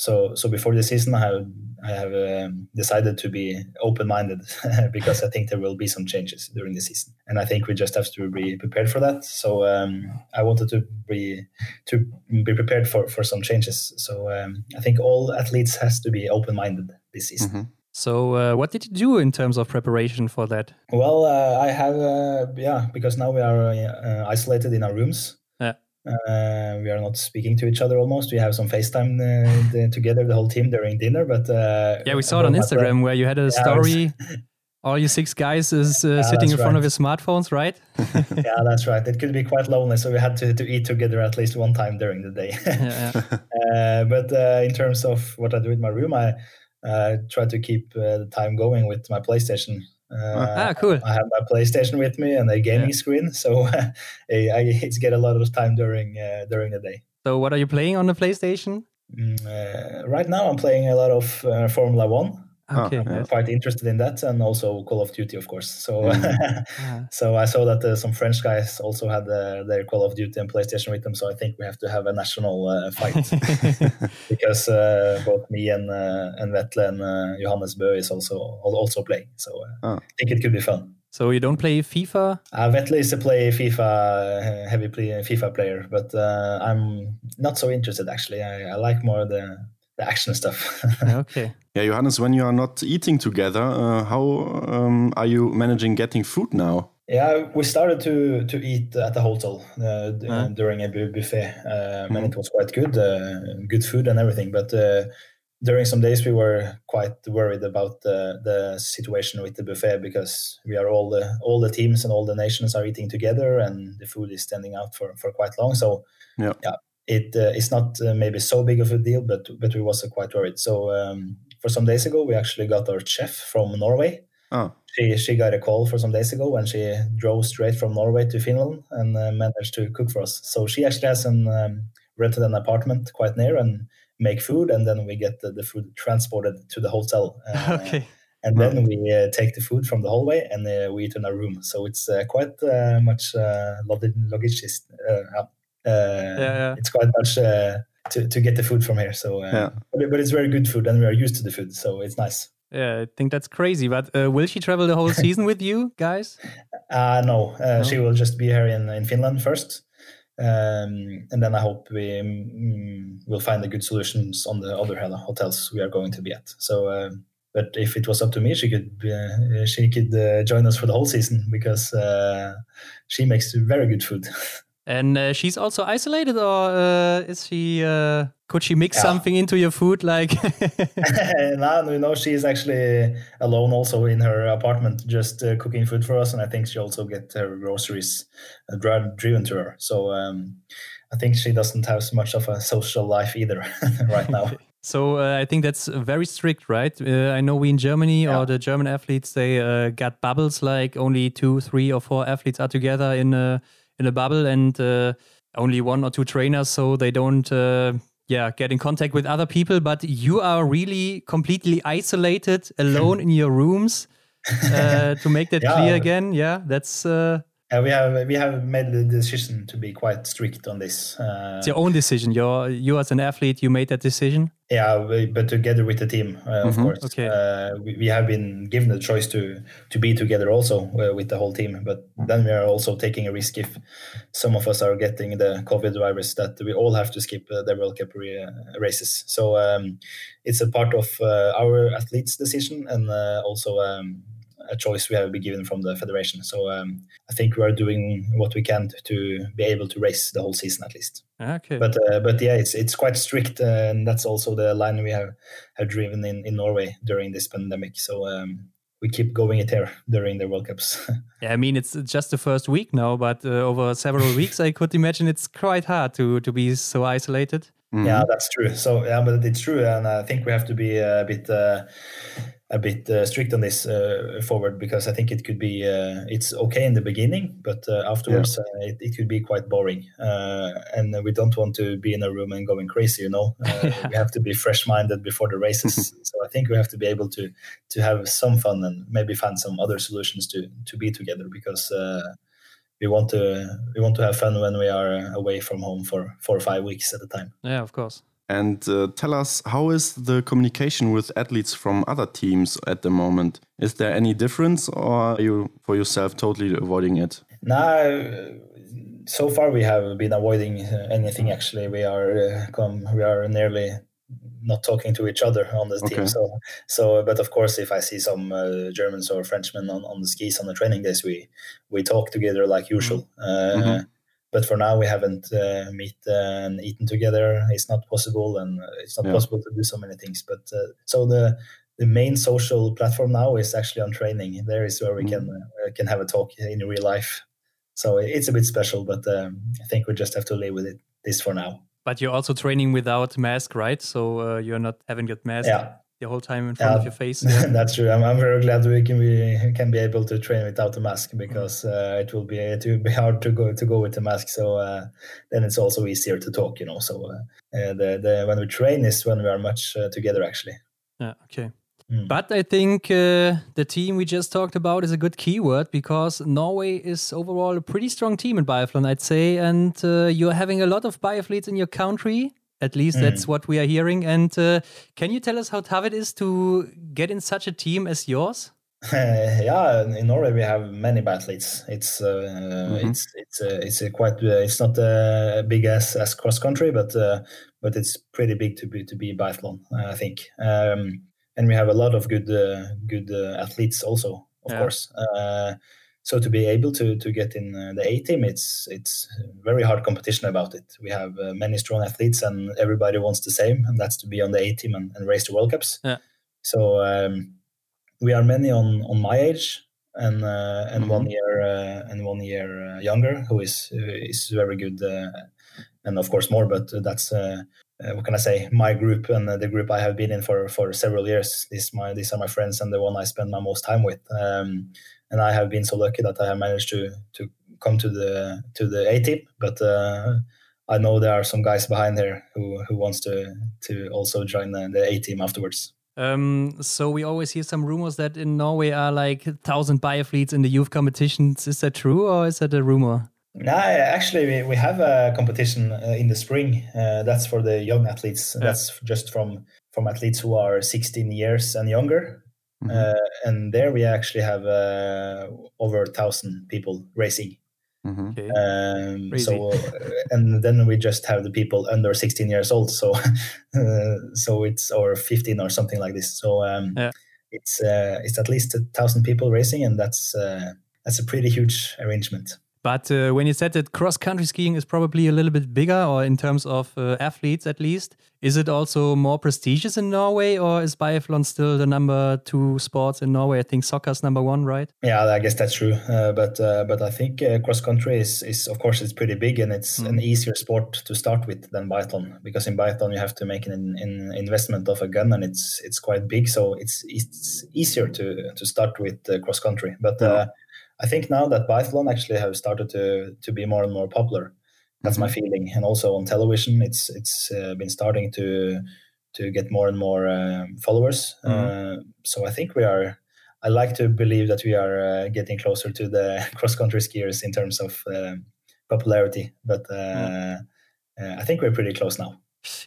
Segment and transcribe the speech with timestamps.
[0.00, 1.46] So so before the season, I have
[1.84, 4.40] I have um, decided to be open minded
[4.92, 7.74] because I think there will be some changes during the season, and I think we
[7.74, 9.24] just have to be prepared for that.
[9.24, 11.44] So um, I wanted to be
[11.88, 11.98] to
[12.46, 13.92] be prepared for for some changes.
[13.98, 17.50] So um, I think all athletes has to be open minded this season.
[17.50, 17.62] Mm-hmm.
[17.92, 20.72] So, uh, what did you do in terms of preparation for that?
[20.92, 25.39] Well, uh, I have, uh, yeah, because now we are uh, isolated in our rooms.
[26.06, 28.32] Uh, we are not speaking to each other almost.
[28.32, 31.24] We have some FaceTime uh, the, together, the whole team during dinner.
[31.24, 34.12] But uh, yeah, we saw it on Instagram where you had a yeah, story.
[34.82, 36.76] All you six guys is uh, yeah, sitting in front right.
[36.78, 37.78] of your smartphones, right?
[37.98, 39.06] yeah, that's right.
[39.06, 41.74] It could be quite lonely, so we had to, to eat together at least one
[41.74, 42.56] time during the day.
[42.64, 43.12] yeah,
[43.74, 46.32] uh, but uh, in terms of what I do in my room, I
[47.30, 49.80] try to keep the time going with my PlayStation.
[50.10, 50.98] Uh, ah, cool.
[51.04, 52.94] I have my PlayStation with me and a gaming yeah.
[52.94, 53.92] screen, so I,
[54.30, 57.02] I get a lot of time during uh, during the day.
[57.26, 58.84] So, what are you playing on the PlayStation?
[59.16, 62.49] Mm, uh, right now, I'm playing a lot of uh, Formula One.
[62.72, 63.28] Okay, I'm yes.
[63.28, 65.68] quite interested in that, and also Call of Duty, of course.
[65.68, 67.08] So, mm.
[67.12, 70.38] so I saw that uh, some French guys also had uh, their Call of Duty
[70.38, 71.14] and PlayStation with them.
[71.14, 73.14] So I think we have to have a national uh, fight
[74.28, 79.02] because uh, both me and uh, and Vetle and uh, Johannes Bø is also also
[79.02, 79.28] playing.
[79.36, 79.50] So
[79.82, 79.96] oh.
[79.96, 80.94] I think it could be fun.
[81.12, 82.38] So you don't play FIFA?
[82.52, 88.08] Uh, Vetle is a play FIFA heavy play, FIFA player, but I'm not so interested
[88.08, 88.42] actually.
[88.42, 89.58] I, I like more the
[90.00, 90.84] the action stuff.
[91.02, 91.52] okay.
[91.74, 94.22] Yeah, Johannes, when you are not eating together, uh, how
[94.68, 96.90] um, are you managing getting food now?
[97.08, 100.48] Yeah, we started to to eat at the hotel uh, huh?
[100.54, 102.16] during a buffet, um, mm-hmm.
[102.16, 104.52] and it was quite good, uh, good food and everything.
[104.52, 105.06] But uh,
[105.60, 110.60] during some days, we were quite worried about the the situation with the buffet because
[110.64, 113.98] we are all the all the teams and all the nations are eating together, and
[113.98, 115.74] the food is standing out for for quite long.
[115.74, 116.04] So
[116.38, 116.76] yeah, yeah
[117.10, 120.04] it uh, it's not uh, maybe so big of a deal, but but we was
[120.04, 120.58] uh, quite worried.
[120.58, 124.22] So um, for some days ago, we actually got our chef from Norway.
[124.52, 124.72] Oh.
[124.94, 128.26] She she got a call for some days ago, and she drove straight from Norway
[128.28, 130.40] to Finland and uh, managed to cook for us.
[130.44, 131.82] So she actually has an um,
[132.16, 133.88] rented an apartment quite near and
[134.20, 137.42] make food, and then we get the, the food transported to the hotel.
[137.54, 138.06] Uh, okay.
[138.42, 141.26] And then we uh, take the food from the hallway and uh, we eat in
[141.26, 141.62] our room.
[141.62, 144.80] So it's uh, quite uh, much uh, logistic.
[145.86, 146.74] Uh, yeah, yeah.
[146.78, 147.78] It's quite much uh,
[148.10, 149.12] to, to get the food from here.
[149.12, 149.70] So, uh, Yeah.
[149.92, 151.74] but, but it's very good food and we are used to the food.
[151.74, 152.48] So it's nice.
[152.72, 153.88] Yeah, I think that's crazy.
[153.88, 156.38] But uh, will she travel the whole season with you guys?
[156.90, 157.82] Uh, no, uh, No?
[157.84, 159.82] she will just be here in, in Finland first.
[160.40, 164.96] Um, and then I hope we mm, will find the good solutions on the other
[165.16, 166.48] hotels we are going to be at.
[166.58, 170.42] So, um, but if it was up to me, she could uh, she could uh,
[170.44, 172.54] join us for the whole season because uh,
[173.08, 174.26] she makes very good food.
[174.90, 177.84] And uh, she's also isolated, or uh, is she?
[177.84, 179.02] Uh, could she mix Yeah.
[179.02, 180.32] something into your food, like?
[181.56, 186.04] now you know she is actually alone also in her apartment just uh, cooking food
[186.04, 188.26] for us and i think she also get her groceries
[188.72, 188.76] uh,
[189.16, 190.56] driven to her so um,
[191.12, 193.64] i think she doesn't have so much of a social life either
[194.08, 194.50] right now
[194.82, 196.98] so uh, I think that's very strict, right?
[197.00, 198.38] Uh, I know we in Germany Yeah.
[198.38, 202.58] or the German athletes they uh, got bubbles, like only two, three, or four athletes
[202.60, 203.60] are together in a
[204.00, 205.12] in a bubble, and uh,
[205.56, 207.50] only one or two trainers, so they don't.
[207.52, 207.92] Uh,
[208.28, 213.30] yeah, get in contact with other people, but you are really completely isolated, alone in
[213.30, 214.08] your rooms.
[214.72, 215.74] Uh, to make that Yeah.
[215.74, 217.40] clear again, yeah, that's uh,
[217.72, 221.58] Uh, we have we have made the decision to be quite strict on this uh,
[221.58, 222.32] it's your own decision.
[222.32, 224.50] You're you as an athlete, you made that decision.
[224.70, 226.82] Yeah, we, but together with the team, uh, of Mhm.
[226.84, 227.04] course.
[227.04, 227.26] Okay.
[227.26, 231.28] Uh, we, we have been given the choice to to be together also uh, with
[231.28, 233.78] the whole team, but then we are also taking a risk if
[234.32, 237.62] some of us are getting the COVID virus that we all have to skip uh,
[237.64, 239.24] the World Cup re- uh, races.
[239.26, 239.98] So um,
[240.44, 244.22] it's a part of uh, our athletes' decision and uh, also um,
[244.70, 246.42] a choice we have been given from the federation.
[246.42, 250.30] So um, I think we are doing what we can to be able to race
[250.30, 251.78] the whole season at least Okay.
[251.78, 255.10] but uh, but yeah, it's it's quite strict, uh, and that's also the line we
[255.10, 255.30] have
[255.74, 257.98] have driven in, in Norway during this pandemic.
[257.98, 258.68] So um,
[259.02, 261.10] we keep going it here during the World Cups.
[261.42, 264.72] Yeah, I mean it's just the first week now, but uh, over several weeks, I
[264.72, 267.70] could imagine it's quite hard to to be so isolated.
[267.94, 268.06] Mhm.
[268.06, 268.74] Yeah, that's true.
[268.74, 271.84] So yeah, but it's true, and I think we have to be a bit uh,
[272.70, 276.24] a bit uh, strict on this uh, forward because I think it could be uh,
[276.28, 280.06] it's okay in the beginning, but uh, afterwards uh, it, it could be quite boring,
[280.20, 283.22] uh, and we don't want to be in a room and going crazy.
[283.22, 286.14] You know, uh, we have to be fresh minded before the races.
[286.22, 287.50] so I think we have to be able to
[287.90, 291.90] to have some fun and maybe find some other solutions to to be together because.
[291.90, 292.22] Uh,
[293.02, 296.36] we want to we want to have fun when we are away from home for
[296.38, 297.54] four or five weeks at a time.
[297.62, 298.22] Yeah, of course.
[298.50, 303.10] And uh, tell us, how is the communication with athletes from other teams at the
[303.10, 303.60] moment?
[303.78, 307.44] Is there any difference, or are you for yourself totally avoiding it?
[307.62, 308.58] No,
[309.26, 311.50] so far we have been avoiding uh, anything.
[311.52, 313.90] Actually, we are uh, come we are nearly
[314.62, 316.16] not talking to each other on the Okay.
[316.16, 316.26] team.
[316.26, 316.58] So,
[316.88, 320.28] so but of course, if I see some uh, Germans or Frenchmen on, on the
[320.28, 321.48] skis on the training days, we
[321.90, 323.28] we talk together like usual.
[323.38, 324.09] Uh, Mhm.
[324.52, 327.64] But for now, we haven't uh, meet uh, and eaten together.
[327.70, 329.32] It's not possible, and it's not Yeah.
[329.32, 330.42] possible to do so many things.
[330.46, 331.56] But uh, so the
[331.98, 334.64] the main social platform now is actually on training.
[334.66, 337.42] There is where we can uh, can have a talk in real life.
[337.94, 340.86] So it's a bit special, but um, I think we just have to live with
[340.86, 341.82] it this for now.
[342.04, 344.00] But you're also training without mask, right?
[344.02, 346.98] So uh, you're not having that mask Yeah, the whole time in front Yeah.
[346.98, 347.42] of your face.
[347.48, 347.66] Yeah.
[347.66, 348.10] that's true.
[348.10, 351.30] I'm, I'm very glad we can be can be able to train without a mask
[351.36, 354.20] because uh, it will be it will be hard to go to go with the
[354.20, 354.48] mask.
[354.48, 355.06] So uh,
[355.50, 356.98] then it's also easier to talk, you know.
[356.98, 360.42] So uh, uh, the the when we train is when we are much uh, together
[360.44, 360.76] actually.
[361.18, 361.70] Yeah, okay.
[362.12, 362.26] Mm.
[362.26, 366.40] But I think uh, the team we just talked about is a good keyword because
[366.44, 369.58] Norway is overall a pretty strong team in biathlon, I'd say.
[369.58, 372.50] And uh, you're having a lot of biathletes in your country.
[372.80, 374.24] At least that's what we are hearing.
[374.24, 374.80] And uh,
[375.14, 378.26] can you tell us how tough it is to get in such a team as
[378.26, 378.72] yours?
[379.12, 381.88] yeah, in Norway we have many biathletes.
[381.88, 386.34] It's uh, it's it's uh, it's a quite uh, it's not uh, big as as
[386.34, 387.40] cross country, but uh,
[387.80, 389.80] but it's pretty big to be to be biathlon.
[389.90, 391.22] I think, um,
[391.56, 394.78] and we have a lot of good uh, good uh, athletes also, of Yeah.
[394.80, 395.10] course.
[396.22, 399.26] So to be able to to get in uh, the A team, it's it's
[399.64, 400.84] very hard competition about it.
[401.02, 404.40] We have uh, many strong athletes, and everybody wants the same, and that's to be
[404.42, 405.98] on the A team and, and race the World Cups.
[406.04, 406.18] Yeah.
[406.62, 407.54] So um,
[408.20, 409.82] we are many on on my age,
[410.14, 411.10] and uh, and Mhm.
[411.10, 415.30] one year uh, and one year uh, younger, who is is very good, uh,
[416.04, 416.66] and of course more.
[416.66, 417.62] But that's uh,
[418.04, 418.68] uh, what can I say?
[418.72, 421.66] My group and uh, the group I have been in for for several years.
[421.70, 424.20] This my these are my friends and the one I spend my most time with.
[424.30, 424.92] Um,
[425.30, 427.48] and I have been so lucky that I have managed to to
[427.80, 429.80] come to the to the A team, but.
[429.80, 430.40] Uh,
[430.90, 434.72] I know there are some guys behind there who, who wants to to also join
[434.72, 435.92] the, the A team afterwards.
[436.16, 440.62] Um, so we always hear some rumors that in Norway are like thousand biathletes in
[440.62, 441.68] the youth competitions.
[441.68, 443.30] Is that true or is that a rumor?
[443.54, 446.84] No, actually, we, we have a competition uh, in the spring.
[446.94, 448.56] Uh, that's for the young athletes.
[448.58, 448.66] Yeah.
[448.66, 452.44] That's just from from athletes who are 16 years and younger.
[452.84, 452.90] Mhm.
[452.90, 453.14] Uh,
[453.44, 457.56] and there we actually have uh, over a thousand people racing.
[458.06, 458.30] Mhm.
[458.32, 458.48] Okay.
[458.56, 462.90] Um, so, uh, and then we just have the people under 16 years old.
[462.90, 463.12] So,
[463.74, 466.32] uh, so it's or 15 or something like this.
[466.40, 467.10] So, um, Yeah.
[467.52, 470.72] it's uh, it's at least a thousand people racing, and that's uh,
[471.04, 472.58] that's a pretty huge arrangement.
[472.82, 476.02] But uh, when you said that cross country skiing is probably a little bit bigger,
[476.02, 480.56] or in terms of uh, athletes at least, is it also more prestigious in Norway,
[480.56, 483.58] or is biathlon still the number two sports in Norway?
[483.58, 484.90] I think soccer's number one, right?
[485.02, 485.92] Yeah, I guess that's true.
[485.92, 489.34] Uh, but uh, but I think uh, cross country is, is of course it's pretty
[489.34, 493.18] big and it's an easier sport to start with than biathlon because in biathlon you
[493.18, 496.72] have to make an, an investment of a gun and it's it's quite big, so
[496.74, 499.96] it's it's easier to to start with uh, cross country.
[500.00, 500.46] But uh,
[501.02, 504.54] I think now that biathlon actually have started to to be more and more popular.
[505.02, 508.80] That's my feeling, and also on television, it's it's uh, been starting to
[509.34, 511.36] to get more and more um, followers.
[511.44, 513.18] Uh, so I think we are.
[513.62, 517.42] I like to believe that we are uh, getting closer to the cross country skiers
[517.42, 518.46] in terms of um,
[518.88, 520.58] popularity, but uh,
[521.20, 522.39] uh, I think we're pretty close now.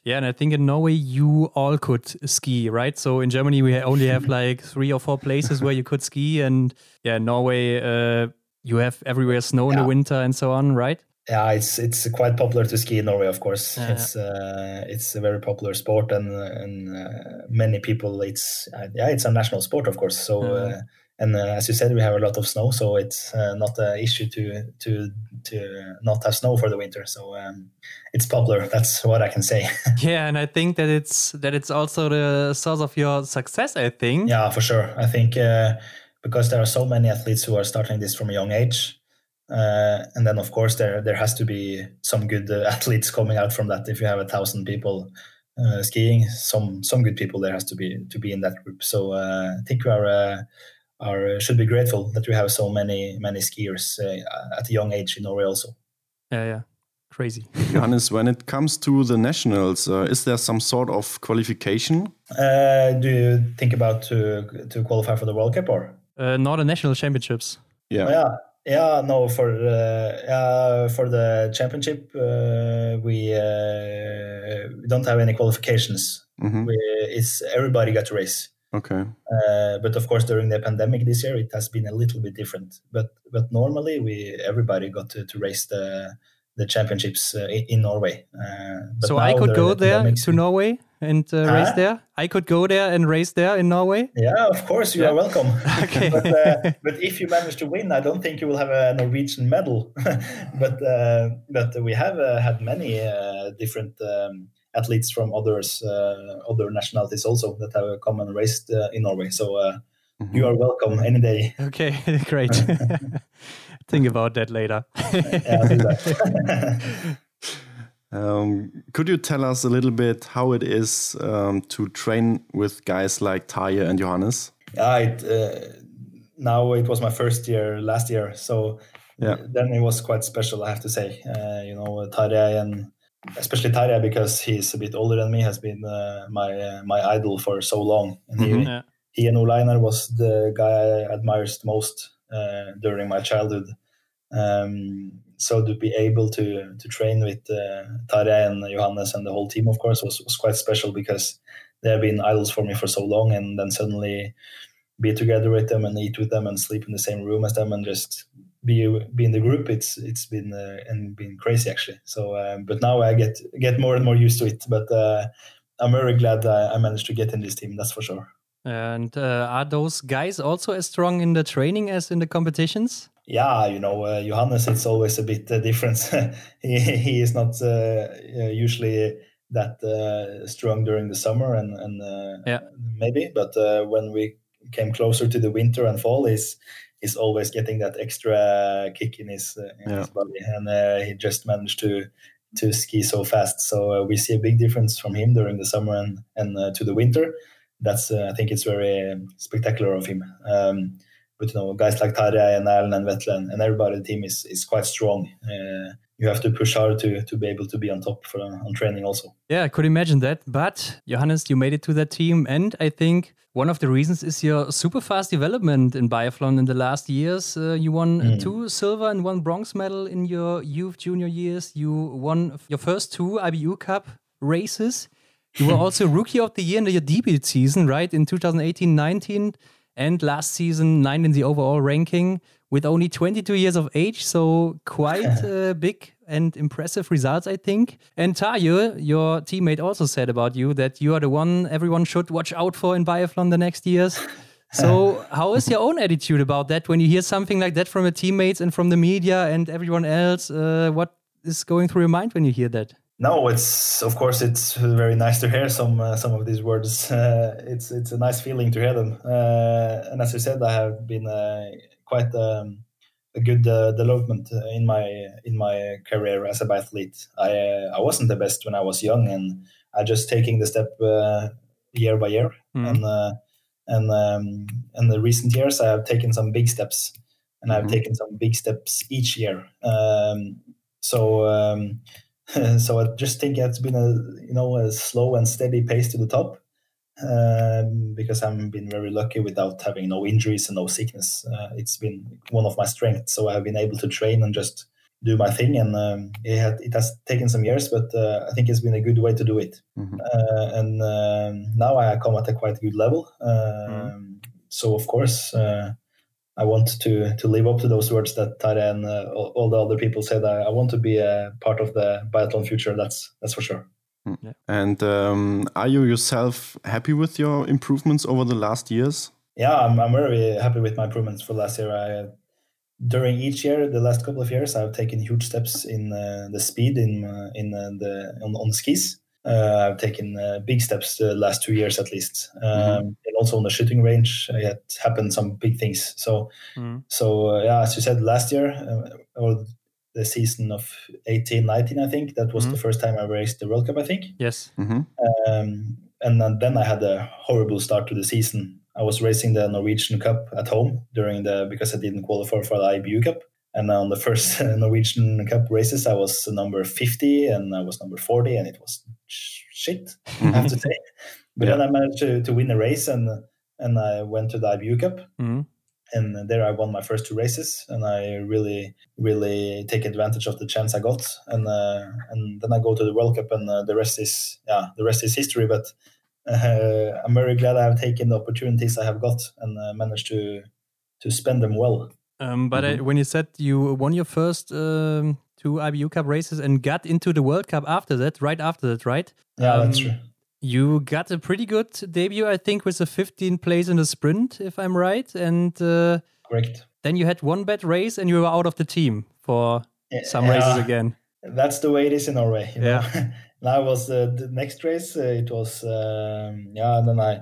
[0.04, 2.98] Yeah, and I think in Norway you all could ski, right?
[2.98, 6.42] So in Germany we only have like three or four places where you could ski,
[6.42, 8.28] and yeah, in Norway uh,
[8.64, 11.00] you have everywhere snow in the winter and so on, right?
[11.30, 13.28] Yeah, it's it's quite popular to ski in Norway.
[13.28, 13.92] Of course, Yeah.
[13.94, 17.10] it's uh, it's a very popular sport, and and uh,
[17.50, 18.22] many people.
[18.22, 20.18] It's uh, yeah, it's a national sport, of course.
[20.18, 20.82] So Yeah.
[21.24, 23.78] And uh, as you said, we have a lot of snow, so it's uh, not
[23.78, 25.10] an issue to to
[25.46, 27.06] to not have snow for the winter.
[27.06, 27.72] So um,
[28.14, 28.68] it's popular.
[28.68, 29.70] That's what I can say.
[30.02, 33.78] Yeah, and I think that it's that it's also the source of your success.
[33.78, 34.30] I think.
[34.30, 34.94] Yeah, for sure.
[34.98, 35.76] I think uh,
[36.22, 39.00] because there are so many athletes who are starting this from a young age,
[39.50, 43.38] uh, and then of course there there has to be some good uh, athletes coming
[43.38, 43.88] out from that.
[43.88, 45.10] If you have a thousand people
[45.58, 48.84] uh, skiing, some some good people there has to be to be in that group.
[48.84, 50.48] So uh, I think we are.
[51.04, 54.74] Uh, are should be grateful that we have so many many skiers uh, at a
[54.74, 55.70] young age in Norway also.
[56.32, 56.62] Yeah, yeah,
[57.12, 57.46] crazy.
[57.72, 62.08] Johannes, when it comes to the nationals, uh, is there some sort of qualification?
[62.38, 65.94] Uh, do you think about to to qualify for the World Cup or?
[66.18, 67.58] Uh, not the national championships.
[67.89, 68.10] Yeah.
[68.10, 75.20] Yeah, yeah, no, for uh, uh, for the championship, uh, we uh, we don't have
[75.20, 76.26] any qualifications.
[76.42, 76.66] Mhm.
[76.66, 76.76] We,
[77.18, 78.50] it's everybody got to race.
[78.74, 79.02] Okay.
[79.32, 82.34] Uh, but of course, during the pandemic this year, it has been a little bit
[82.36, 82.80] different.
[82.92, 86.16] But but normally, we everybody got to, to race the
[86.56, 88.26] the championships uh, in, in Norway.
[88.34, 92.02] Uh, but so I could go the there pandemic's- to Norway and uh, race there.
[92.16, 94.10] I could go there and race there in Norway.
[94.16, 95.10] Yeah, of course, you Yeah.
[95.10, 95.48] are welcome.
[95.84, 96.10] Okay.
[96.10, 98.94] but, uh, but if you manage to win, I don't think you will have a
[98.94, 99.92] Norwegian medal.
[100.60, 106.40] but uh, but we have uh, had many uh, different um, athletes from others, uh,
[106.50, 109.30] other nationalities also that have come and raced uh, in Norway.
[109.30, 109.78] So uh,
[110.22, 110.38] Mm-hmm.
[110.38, 111.56] you are welcome any day.
[111.60, 111.98] Okay,
[112.30, 112.54] great.
[113.88, 114.86] Think about that later.
[114.96, 117.18] Yeah, I'll do that.
[118.12, 122.86] Um, could you tell us a little bit how it is um, to train with
[122.86, 124.52] guys like Tarjei and Johannes?
[124.76, 125.74] yeah, it, uh,
[126.38, 128.80] now it was my first year last year, so
[129.18, 129.38] Yeah.
[129.54, 131.22] then it was quite special, I have to say.
[131.26, 132.92] Uh, you know, Tarjei and
[133.38, 137.02] especially Tarjei because he's a bit older than me has been uh, my uh, my
[137.02, 138.82] idol for so long, and he, Yeah.
[139.12, 143.68] he and Ole Einar was the guy I admired most uh, during my childhood.
[144.32, 149.32] Um, so to be able to to train with uh, Tarjei and Johannes and the
[149.32, 151.40] whole team, of course, was, was quite special because
[151.82, 154.34] they have been idols for me for so long, and then suddenly
[155.00, 157.54] be together with them and eat with them and sleep in the same room as
[157.54, 158.26] them and just
[158.65, 159.69] be be in the group.
[159.69, 161.99] It's it's been uh, and been crazy actually.
[162.04, 164.65] So, um, but now I get get more and more used to it.
[164.67, 165.28] But uh,
[165.80, 167.76] I'm very glad I, I managed to get in this team.
[167.76, 168.28] That's for sure.
[168.65, 173.10] And uh, are those guys also as strong in the training as in the competitions?
[173.26, 175.97] Yeah, you know, uh, Johannes, it's always a bit uh, different.
[176.62, 179.17] he, he is not uh, uh, usually
[179.52, 182.60] that uh, strong during the summer and, and uh, Yeah.
[182.97, 184.38] maybe, but uh, when we
[184.71, 186.58] came closer to the winter and fall, he's,
[187.04, 190.00] he's always getting that extra kick in his, uh, in Yeah.
[190.00, 192.06] his body, and uh, he just managed to
[192.60, 193.60] to ski so fast.
[193.62, 196.72] So uh, we see a big difference from him during the summer and and uh,
[196.78, 197.34] to the winter.
[197.82, 200.24] That's uh, I think it's very um, spectacular of him.
[200.46, 201.00] Um,
[201.39, 204.46] but you know, guys like Tarjei and Erlend and Vetle and, everybody the team is
[204.46, 205.30] is quite strong.
[205.44, 208.39] Uh, you have to push hard to to be able to be on top for
[208.41, 209.34] on training also.
[209.49, 210.41] Yeah, I could imagine that.
[210.47, 214.23] But Johannes, you made it to that team, and I think one of the reasons
[214.23, 217.56] is your super fast development in biathlon in the last years.
[217.56, 221.71] Uh, you won uh, two silver and one bronze medal in your youth junior years.
[221.76, 224.08] You won your first two IBU Cup
[224.41, 225.08] races.
[225.58, 228.12] You were also rookie of the year in your debut season, right?
[228.12, 229.54] In 2018-19
[229.95, 232.41] and last season nine in the overall ranking
[232.74, 238.00] with only 22 years of age so quite uh, big and impressive results i think
[238.18, 242.32] and Tarjei your teammate also said about you that you are the one everyone should
[242.32, 244.20] watch out for in biathlon the next years
[244.72, 248.02] so how is your own attitude about that when you hear something like that from
[248.02, 252.16] your teammates and from the media and everyone else uh, what is going through your
[252.20, 256.02] mind when you hear that No, it's of course it's very nice to hear some
[256.02, 256.92] uh, some of these words.
[257.12, 259.10] Uh, it's it's a nice feeling to hear them.
[259.24, 261.70] Uh, and as I said, I have been uh,
[262.06, 262.84] quite um,
[263.36, 267.28] a good uh, development in my in my career as a biathlete.
[267.38, 270.68] I uh, I wasn't the best when I was young, and I just taking the
[270.68, 271.50] step uh,
[271.94, 272.52] year by year.
[272.76, 272.86] Mhm.
[272.89, 273.34] And uh,
[273.88, 277.13] and um, in the recent years, I have taken some big steps,
[277.62, 277.88] and I've Mhm.
[277.88, 279.66] taken some big steps each year.
[279.84, 280.62] Um,
[281.02, 281.46] so.
[281.46, 282.02] Um,
[282.78, 284.10] so I just think it's been a
[284.46, 286.62] you know a slow and steady pace to the top
[287.21, 291.45] um, because I've been very lucky without having no injuries and no sickness.
[291.45, 294.86] Uh, it's been one of my strengths, so I've been able to train and just
[295.23, 295.78] do my thing.
[295.78, 298.95] And um, it had it has taken some years, but uh, I think it's been
[298.95, 299.82] a good way to do it.
[299.97, 300.19] Mhm.
[300.19, 303.30] Uh, and um, now I come at a quite good level.
[303.41, 305.54] Um, So of course.
[305.54, 305.93] Uh,
[306.56, 309.69] I want to to live up to those words that Tarjei and uh, all, all
[309.71, 310.43] the other people said.
[310.43, 312.95] I, I want to be a part of the biathlon future.
[312.95, 313.88] That's that's for sure.
[314.68, 319.32] And um, are you yourself happy with your improvements over the last years?
[319.56, 321.92] Yeah, I'm, I'm very happy with my improvements for last year.
[321.92, 322.32] I,
[323.06, 326.60] during each year, the last couple of years, I've taken huge steps in uh, the
[326.60, 329.20] speed in uh, in uh, the on, on the skis.
[329.46, 333.58] Uh, I've taken uh, big steps the last two years at least, um, and also
[333.58, 336.14] on the shooting range, uh, it happened some big things.
[336.16, 337.04] So Mhm.
[337.10, 339.66] So uh, yeah, as you said last year, uh, or
[340.15, 340.91] the season of
[341.28, 342.71] 18, 19, I think that was Mhm.
[342.71, 343.97] the first time I raced the World Cup.
[343.97, 345.02] I think, yes hmm
[345.47, 348.80] um, and then- then I had a horrible start to the season.
[348.95, 352.78] I was racing the Norwegian Cup at home during the because I didn't qualify for
[352.78, 353.39] the IBU Cup.
[353.76, 358.17] And on the first Norwegian Cup races, I was number 50 and I was number
[358.17, 360.95] 40, and it was sh- shit, I have to say.
[361.58, 363.28] But then I managed to, to win a race, and
[363.80, 365.65] and I went to the IBU Cup, Mhm.
[366.13, 370.60] And there I won my first two races, and I really, really take advantage of
[370.60, 373.69] the chance I got, and uh, and then I go to the World Cup, and
[373.69, 375.67] uh, the rest is yeah, the rest is history.
[375.67, 375.86] But
[376.47, 380.28] uh, I'm very glad I have taken the opportunities I have got and uh, managed
[380.28, 380.63] to
[381.21, 382.12] to spend them well.
[382.39, 386.60] Um, but I, when you said you won your first um, two IBU Cup races
[386.60, 389.34] and got into the World Cup after that, right after that, right?
[389.58, 390.13] Yeah, that's Um, true.
[390.65, 394.62] You got a pretty good debut, I think, with a 15 place in the sprint,
[394.62, 395.36] if I'm right.
[395.36, 396.86] And uh, Correct.
[397.04, 399.82] then you had one bad race and you were out of the team for
[400.23, 400.52] some Yeah.
[400.56, 401.15] races again.
[401.43, 402.71] That's the way it is in Norway.
[402.78, 403.04] Yeah.
[403.62, 405.17] now was uh, the next race.
[405.17, 406.97] Uh, it was um, yeah.
[406.99, 407.41] And then I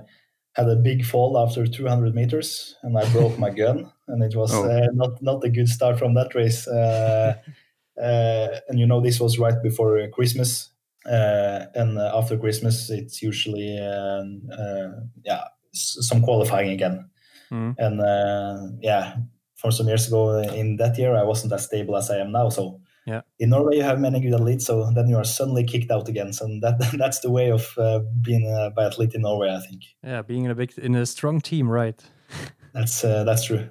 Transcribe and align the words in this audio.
had 0.56 0.68
a 0.68 0.74
big 0.74 1.04
fall 1.04 1.38
after 1.38 1.64
200 1.64 2.14
meters, 2.16 2.74
and 2.82 2.98
I 2.98 3.08
broke 3.12 3.38
my 3.38 3.50
gun, 3.50 3.92
and 4.08 4.22
it 4.24 4.34
was 4.34 4.52
Oh. 4.54 4.64
uh, 4.68 4.88
not 4.94 5.22
not 5.22 5.44
a 5.44 5.48
good 5.48 5.68
start 5.68 5.96
from 5.98 6.14
that 6.14 6.34
race. 6.34 6.66
Uh, 6.66 7.34
uh, 8.02 8.48
and 8.68 8.80
you 8.80 8.86
know, 8.86 9.00
this 9.00 9.20
was 9.20 9.38
right 9.38 9.62
before 9.62 10.08
Christmas, 10.08 10.71
uh, 11.06 11.66
and 11.74 11.98
uh, 11.98 12.12
after 12.14 12.38
Christmas, 12.38 12.90
it's 12.90 13.22
usually 13.22 13.78
um, 13.78 14.42
uh, 14.52 14.88
yeah 15.24 15.44
some 15.72 16.22
qualifying 16.22 16.70
again. 16.70 17.10
Mhm. 17.50 17.74
And 17.78 18.00
uh, 18.00 18.76
yeah, 18.80 19.16
for 19.56 19.70
some 19.70 19.88
years 19.88 20.08
ago 20.08 20.38
in 20.38 20.76
that 20.76 20.98
year, 20.98 21.16
I 21.16 21.22
wasn't 21.22 21.52
as 21.52 21.64
stable 21.64 21.96
as 21.96 22.10
I 22.10 22.18
am 22.18 22.32
now. 22.32 22.48
So 22.48 22.80
yeah. 23.06 23.22
in 23.38 23.50
Norway, 23.50 23.76
you 23.76 23.82
have 23.82 24.00
many 24.00 24.20
good 24.20 24.34
athletes, 24.34 24.66
so 24.66 24.90
then 24.94 25.08
you 25.08 25.16
are 25.16 25.24
suddenly 25.24 25.64
kicked 25.64 25.90
out 25.90 26.08
again. 26.08 26.32
So 26.32 26.46
that 26.60 26.78
that's 26.98 27.20
the 27.20 27.30
way 27.30 27.50
of 27.50 27.76
uh, 27.78 28.00
being 28.20 28.48
a 28.48 28.70
biathlete 28.70 29.14
in 29.14 29.22
Norway. 29.22 29.54
I 29.54 29.60
think 29.60 29.82
Yeah, 30.02 30.22
being 30.22 30.44
in 30.44 30.50
a 30.50 30.54
big 30.54 30.78
in 30.78 30.94
a 30.94 31.06
strong 31.06 31.40
team, 31.40 31.70
right? 31.70 32.02
that's 32.74 33.04
uh, 33.04 33.24
that's 33.24 33.44
true. 33.44 33.68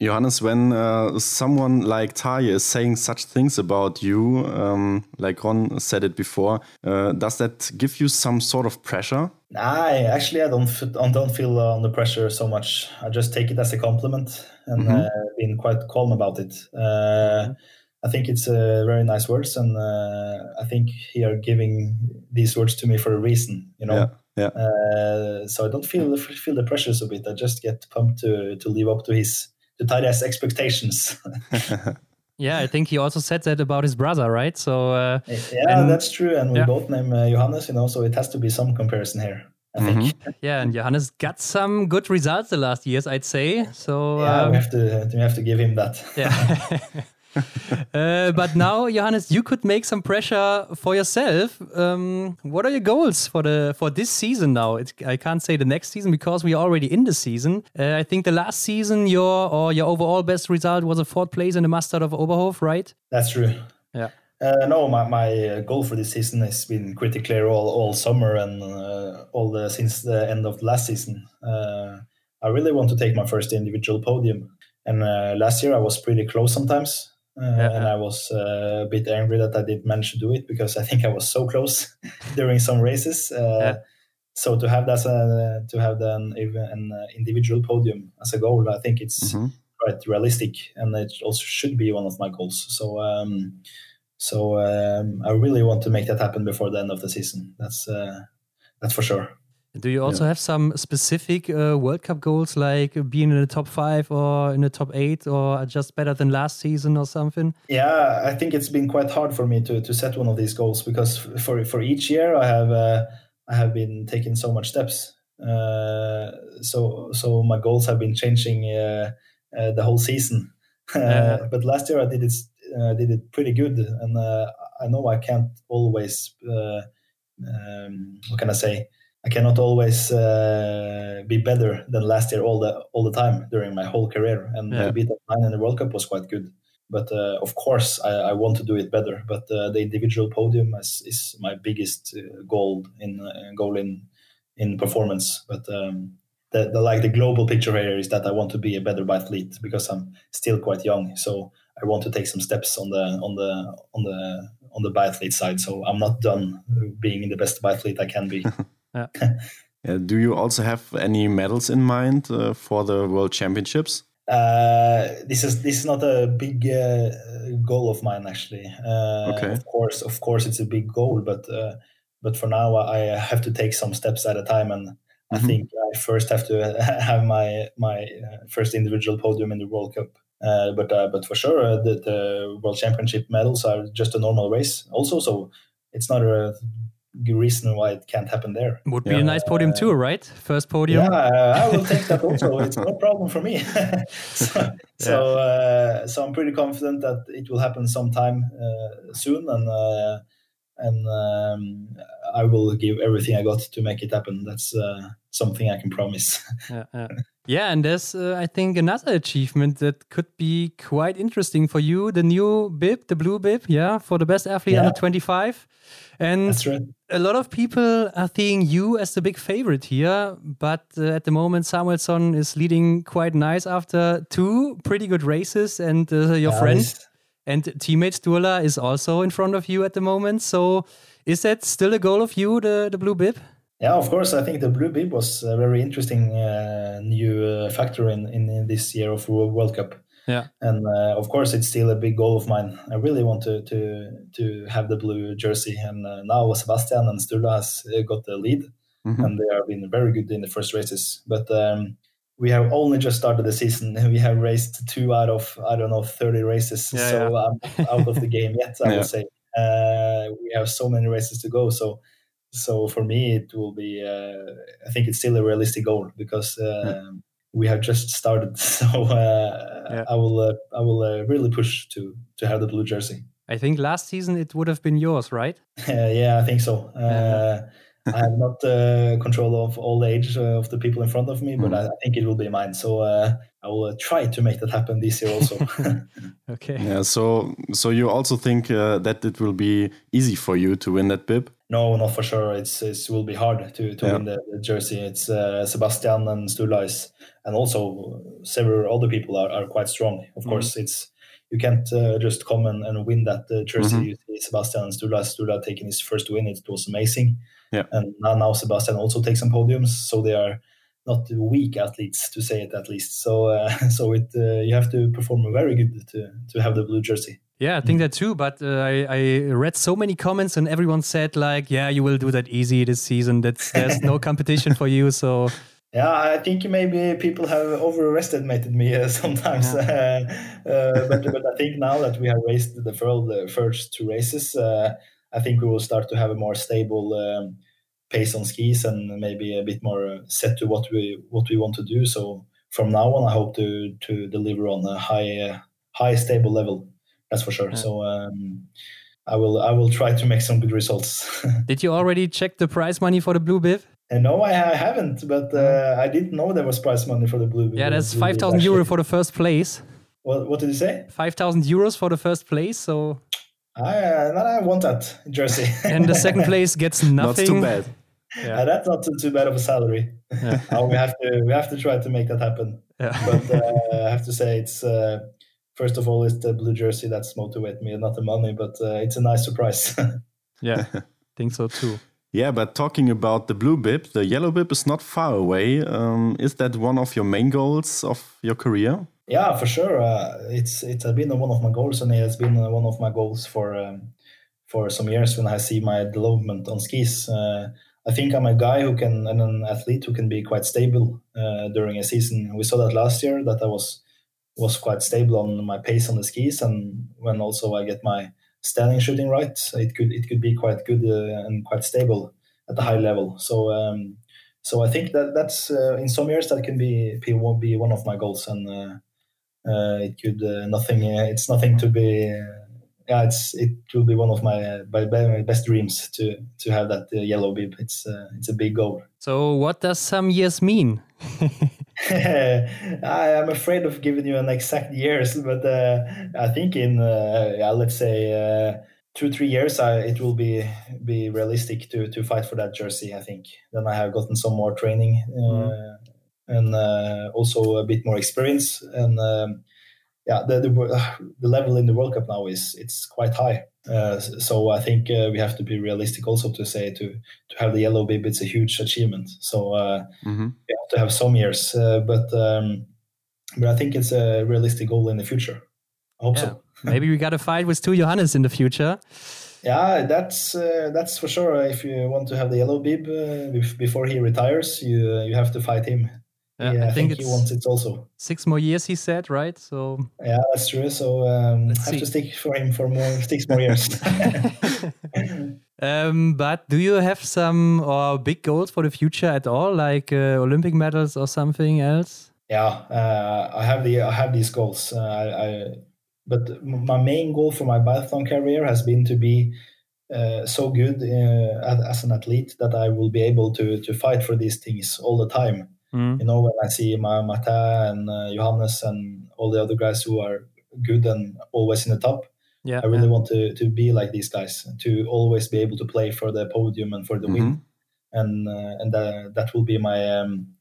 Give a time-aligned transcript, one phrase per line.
[0.00, 5.78] Johannes, when uh, someone like Tarjei is saying such things about you, um, like Ron
[5.80, 9.30] said it before, uh, does that give you some sort of pressure?
[9.56, 12.88] I actually I don't f- I don't feel uh, under pressure so much.
[13.02, 15.04] I just take it as a compliment and Mhm.
[15.06, 16.54] uh, been quite calm about it.
[16.72, 17.54] Uh,
[18.02, 21.98] I think it's uh, very nice words, and uh, I think he are giving
[22.32, 23.74] these words to me for a reason.
[23.78, 23.94] You know.
[23.96, 24.46] Yeah, yeah.
[24.46, 27.26] Uh, so I don't feel feel the pressures of it.
[27.26, 31.16] I just get pumped to to live up to his to Tarjei's expectations.
[32.40, 34.56] Yeah, I think he also said that about his brother, right?
[34.56, 36.34] So uh, yeah, And- that's true.
[36.38, 36.64] And we yeah.
[36.64, 39.44] both name uh, Johannes, you know, so it has to be some comparison here.
[39.76, 40.00] I think.
[40.00, 40.30] Mm-hmm.
[40.40, 43.66] Yeah, and Johannes got some good results the last years, I'd say.
[43.72, 46.02] So yeah, um, we have to we have to give him that.
[46.16, 46.78] Yeah.
[47.94, 51.60] uh, but now, Johannes, you could make some pressure for yourself.
[51.76, 54.52] Um, what are your goals for the for this season?
[54.52, 57.62] Now, it's, I can't say the next season because we are already in the season.
[57.78, 61.30] Uh, I think the last season, your or your overall best result was a fourth
[61.30, 62.92] place in the Masters of Oberhof, right?
[63.10, 63.54] That's true.
[63.94, 64.10] Yeah.
[64.40, 68.36] Uh, no, my, my goal for this season has been pretty clear all, all summer
[68.36, 71.26] and uh, all the since the end of the last season.
[71.42, 71.98] Uh,
[72.42, 76.00] I really want to take my first individual podium, and uh, last year I was
[76.00, 77.09] pretty close sometimes,
[77.40, 77.76] uh, yeah.
[77.76, 80.76] and I was uh, a bit angry that I didn't manage to do it because
[80.76, 81.94] I think I was so close
[82.36, 83.32] during some races.
[83.34, 83.76] Yeah.
[84.34, 89.00] So to have that to have an, an individual podium as a goal, I think
[89.00, 89.46] it's mm-hmm.
[89.80, 92.66] quite realistic, and it also should be one of my goals.
[92.68, 93.00] So.
[93.00, 93.60] Um,
[94.22, 97.54] so um, I really want to make that happen before the end of the season.
[97.58, 98.20] That's uh,
[98.82, 99.30] that's for sure.
[99.78, 100.28] Do you also yeah.
[100.28, 104.62] have some specific uh, World Cup goals, like being in the top five or in
[104.62, 107.54] the top eight, or just better than last season or something?
[107.68, 110.54] Yeah, I think it's been quite hard for me to, to set one of these
[110.54, 113.04] goals because for for each year I have uh,
[113.48, 115.14] I have been taking so much steps.
[115.40, 119.12] Uh, so so my goals have been changing uh,
[119.56, 120.52] uh, the whole season.
[120.92, 121.46] Yeah.
[121.48, 122.32] but last year I did it
[122.76, 126.34] uh, did it pretty good, and uh, I know I can't always.
[126.44, 126.82] Uh,
[127.46, 128.88] um, what can I say?
[129.24, 133.74] I cannot always uh, be better than last year all the all the time during
[133.74, 134.50] my whole career.
[134.54, 134.86] And yeah.
[134.86, 136.50] to be top nine in the World Cup was quite good.
[136.88, 139.22] But uh, of course, I, I, want to do it better.
[139.28, 142.16] But uh, the individual podium is, is my biggest
[142.48, 143.20] goal in
[143.56, 144.02] goal in
[144.56, 145.44] in performance.
[145.48, 146.14] But um,
[146.52, 149.04] the, the like the global picture here is that I want to be a better
[149.04, 151.14] biathlete because I'm still quite young.
[151.16, 154.90] So I want to take some steps on the on the on the on the
[154.90, 155.60] biathlete side.
[155.60, 156.62] So I'm not done
[157.00, 158.44] being the best biathlete I can be.
[158.94, 159.06] yeah.
[159.84, 159.98] yeah.
[159.98, 164.04] Do you also have any medals in mind uh, for the World Championships?
[164.28, 167.10] Uh, this is this is not a big uh,
[167.66, 168.64] goal of mine actually.
[168.86, 169.52] Uh, okay.
[169.52, 171.74] Of course, of course, it's a big goal, but uh,
[172.22, 175.34] but for now I have to take some steps at a time, and mm-hmm.
[175.34, 179.66] I think I first have to have my my uh, first individual podium in the
[179.66, 180.08] World Cup.
[180.42, 184.18] Uh, but uh, but for sure, uh, the, the, World Championship medals are just a
[184.18, 184.84] normal race.
[184.90, 185.50] Also, so
[185.92, 186.54] it's not a
[187.14, 188.80] reason why it can't happen there.
[188.86, 189.18] Would be yeah.
[189.18, 190.24] a nice podium too, right?
[190.24, 191.04] First podium.
[191.04, 192.58] Yeah, I will take that also.
[192.60, 193.58] it's no problem for me.
[194.08, 194.70] so yeah.
[194.98, 199.68] so, uh, so, I'm pretty confident that it will happen sometime uh, soon, and
[200.78, 201.88] and um,
[202.34, 204.44] I will give everything I got to make it happen.
[204.44, 204.74] That's
[205.30, 206.44] something I can promise.
[206.70, 206.84] yeah,
[207.50, 207.72] yeah.
[207.72, 212.22] And there's, uh, I think, another achievement that could be quite interesting for you the
[212.22, 214.86] new bib, the blue bib, yeah, for the best athlete yeah.
[214.86, 215.66] under 25.
[216.20, 216.82] And right.
[217.10, 221.24] a lot of people are seeing you as the big favorite here, but uh, at
[221.24, 226.52] the moment, Samuelsson is leading quite nice after two pretty good races, and uh, your
[226.52, 226.84] friend
[227.46, 230.42] and teammate Sturla is also in front of you at the moment.
[230.42, 230.84] So,
[231.26, 233.38] is that still a goal of you, the, the blue bib?
[233.80, 234.34] Yeah, of course.
[234.34, 238.48] I think the blue bib was a very interesting uh, new uh, factor in, in,
[238.50, 239.94] in, this year of World Cup.
[240.28, 242.78] Yeah, and uh, of course, it's still a big goal of mine.
[242.92, 247.18] I really want to to to have the blue jersey, and uh, now Sebastian and
[247.18, 248.64] Sturla has uh, got the lead,
[249.06, 249.24] mm-hmm.
[249.24, 251.22] and they have been very good in the first races.
[251.26, 251.96] But um,
[252.38, 253.94] we have only just started the season.
[254.12, 257.82] We have raced two out of I don't know thirty races, yeah, so yeah.
[257.88, 258.76] I'm out of the game yet.
[258.84, 258.96] I yeah.
[258.98, 259.24] would say
[259.56, 261.70] uh, we have so many races to go.
[261.70, 262.00] So
[262.52, 264.02] so for me, it will be.
[264.04, 264.54] Uh,
[264.86, 267.10] I think it's still a realistic goal because uh, yeah.
[267.52, 268.58] we have just started.
[268.58, 270.04] So uh, yeah.
[270.08, 270.40] I will.
[270.40, 273.24] Uh, I will uh, really push to to have the blue jersey.
[273.48, 275.58] I think last season it would have been yours, right?
[275.88, 276.92] yeah, I think so.
[278.06, 278.14] Yeah.
[278.14, 281.28] I have not uh, control of all the age uh, of the people in front
[281.28, 281.76] of me, but mm.
[281.76, 282.72] I, I, think it will be mine.
[282.72, 285.58] So uh, I will uh, try to make that happen this year also.
[286.50, 286.78] okay.
[286.80, 287.02] Yeah.
[287.02, 291.08] So so you also think uh, that it will be easy for you to win
[291.08, 291.50] that bib?
[291.70, 292.52] No, not for sure.
[292.52, 294.12] It's it will be hard to to yeah.
[294.12, 294.98] win the, the, jersey.
[294.98, 297.12] It's uh, Sebastian and Sturla is,
[297.44, 300.26] and also several other people are, are quite strong.
[300.36, 300.48] Of mm.
[300.48, 301.12] course, it's
[301.52, 301.86] you can't
[302.20, 303.96] just come and, and win that jersey.
[303.96, 304.08] Mm -hmm.
[304.08, 306.48] You see Sebastian and Sturla, Sturla taking his first win.
[306.48, 307.38] It was amazing.
[307.72, 307.86] Yeah.
[307.90, 310.60] And now, now Sebastian also takes some podiums, so they are
[311.06, 313.22] not weak athletes to say it at least.
[313.22, 316.18] So uh, so it uh, you have to perform very good to
[316.52, 317.40] to have the blue jersey.
[317.60, 318.34] Yeah, I think that too.
[318.34, 322.16] But uh, I, I read so many comments, and everyone said like, "Yeah, you will
[322.16, 323.42] do that easy this season.
[323.42, 325.50] That's there's no competition for you." So
[325.92, 329.74] yeah, I think maybe people have overestimated me uh, sometimes.
[329.74, 330.22] Yeah.
[330.66, 332.94] uh, but, but I think now that we have raced the
[333.52, 334.94] first two races, uh,
[335.32, 337.56] I think we will start to have a more stable um,
[338.08, 341.74] pace on skis and maybe a bit more set to what we what we want
[341.74, 342.06] to do.
[342.06, 345.58] So from now on, I hope to to deliver on a high uh,
[345.92, 346.88] high stable level.
[347.30, 347.70] That's for sure.
[347.70, 347.76] Yeah.
[347.76, 348.02] So.
[348.02, 348.68] Um,
[349.26, 351.44] I will I will try to make some good results.
[351.66, 353.82] Did you already check the prize money for the blue bib?
[354.10, 357.28] And uh, no, I, I haven't, but uh, I didn't know there was prize money
[357.28, 357.68] for the blue.
[357.68, 357.78] Bib.
[357.78, 359.82] Yeah, that's five thousand euro for the first place.
[360.22, 361.06] What What did you say?
[361.10, 362.78] Five thousand euros for the first place.
[362.78, 363.20] So.
[363.76, 365.66] I uh, I want that jersey.
[365.84, 367.46] and the second place gets nothing.
[367.46, 367.84] Not too bad.
[368.36, 368.60] Yeah.
[368.60, 370.12] Uh, that's not too, too bad of a salary.
[370.30, 370.60] Yeah.
[370.70, 372.82] uh, we have to we have to try to make that happen.
[372.98, 373.16] Yeah.
[373.24, 375.20] But uh, I have to say it's uh,
[375.80, 378.52] first of all it's the blue jersey that's motivated me, not the money.
[378.52, 379.96] But uh, it's a nice surprise.
[380.60, 380.84] yeah,
[381.36, 381.98] think so too.
[382.32, 385.82] Yeah, but talking about the blue bib, the yellow bib is not far away.
[385.82, 389.06] Um, is that one of your main goals of your career?
[389.26, 390.00] Yeah, for sure.
[390.00, 393.10] Uh, it's it's been one of my goals, and it has been one of my
[393.10, 394.12] goals for um,
[394.66, 397.28] for some years when I see my development on skis.
[397.28, 397.70] Uh,
[398.06, 401.20] I think I'm a guy who can, and an athlete who can be quite stable
[401.36, 402.56] uh, during a season.
[402.56, 404.00] We saw that last year that I was
[404.60, 408.30] was quite stable on my pace on the skis, and when also I get my
[408.60, 412.34] standing shooting right, it could it could be quite good uh, and quite stable
[412.68, 413.38] at the high level.
[413.38, 414.16] So um,
[414.62, 418.06] so I think that that's uh, in some years that can be be one of
[418.06, 418.94] my goals, and uh,
[419.68, 421.02] uh it could uh, nothing.
[421.02, 422.26] Uh, it's nothing to be.
[423.08, 427.08] yeah, it's it will be one of my, my best dreams to to have that
[427.12, 427.74] yellow bib.
[427.78, 428.06] It's
[428.36, 429.02] it's a big goal.
[429.18, 431.02] So what does some years mean?
[432.10, 436.04] I am afraid of giving you an exact years, but uh,
[436.38, 438.78] I think in uh, yeah, let's say uh,
[439.14, 440.64] two three years, I, it will be
[441.04, 443.14] be realistic to to fight for that jersey.
[443.14, 445.96] I think then I have gotten some more training mm.
[446.48, 449.64] and uh, also a bit more experience, and um,
[450.30, 450.70] yeah, the, the
[451.40, 453.64] the level in the World Cup now is it's quite high.
[453.90, 457.06] Uh, so I think uh, we have to be realistic also to say to
[457.50, 459.28] to have the yellow bib it's a huge achievement.
[459.40, 460.48] So uh, mm-hmm.
[460.68, 462.86] we have to have some years, uh, but um,
[463.58, 465.62] but I think it's a realistic goal in the future.
[466.20, 466.42] I hope yeah.
[466.42, 466.62] so.
[466.84, 469.00] Maybe we got to fight with two Johannes in the future.
[469.64, 471.56] Yeah, that's uh, that's for sure.
[471.62, 473.04] If you want to have the yellow bib
[473.78, 476.08] before he retires, you you have to fight him.
[476.60, 478.06] Yeah, yeah I, I, think, think he wants it also.
[478.18, 479.58] Six more years, he said, right?
[479.58, 480.90] So yeah, that's true.
[480.90, 481.98] So um, I have see.
[482.00, 483.88] to stick for him for more six more years.
[485.82, 490.12] um, but do you have some or big goals for the future at all, like
[490.12, 492.30] uh, Olympic medals or something else?
[492.50, 494.92] Yeah, uh, I have the I have these goals.
[494.92, 495.66] Uh, I, I,
[496.26, 499.54] but my main goal for my biathlon career has been to be
[500.14, 504.22] uh, so good uh, as an athlete that I will be able to to fight
[504.22, 505.68] for these things all the time.
[505.94, 506.20] Mm.
[506.20, 510.02] You know, when I see my Mata and uh, Johannes and all the other guys
[510.02, 510.46] who are
[510.82, 512.26] good and always in the top,
[512.62, 513.10] yeah, I really yeah.
[513.10, 516.46] want to to be like these guys, to always be able to play for the
[516.46, 517.34] podium and for the mm-hmm.
[517.34, 517.62] win,
[518.12, 520.54] and uh, and that that will be my um,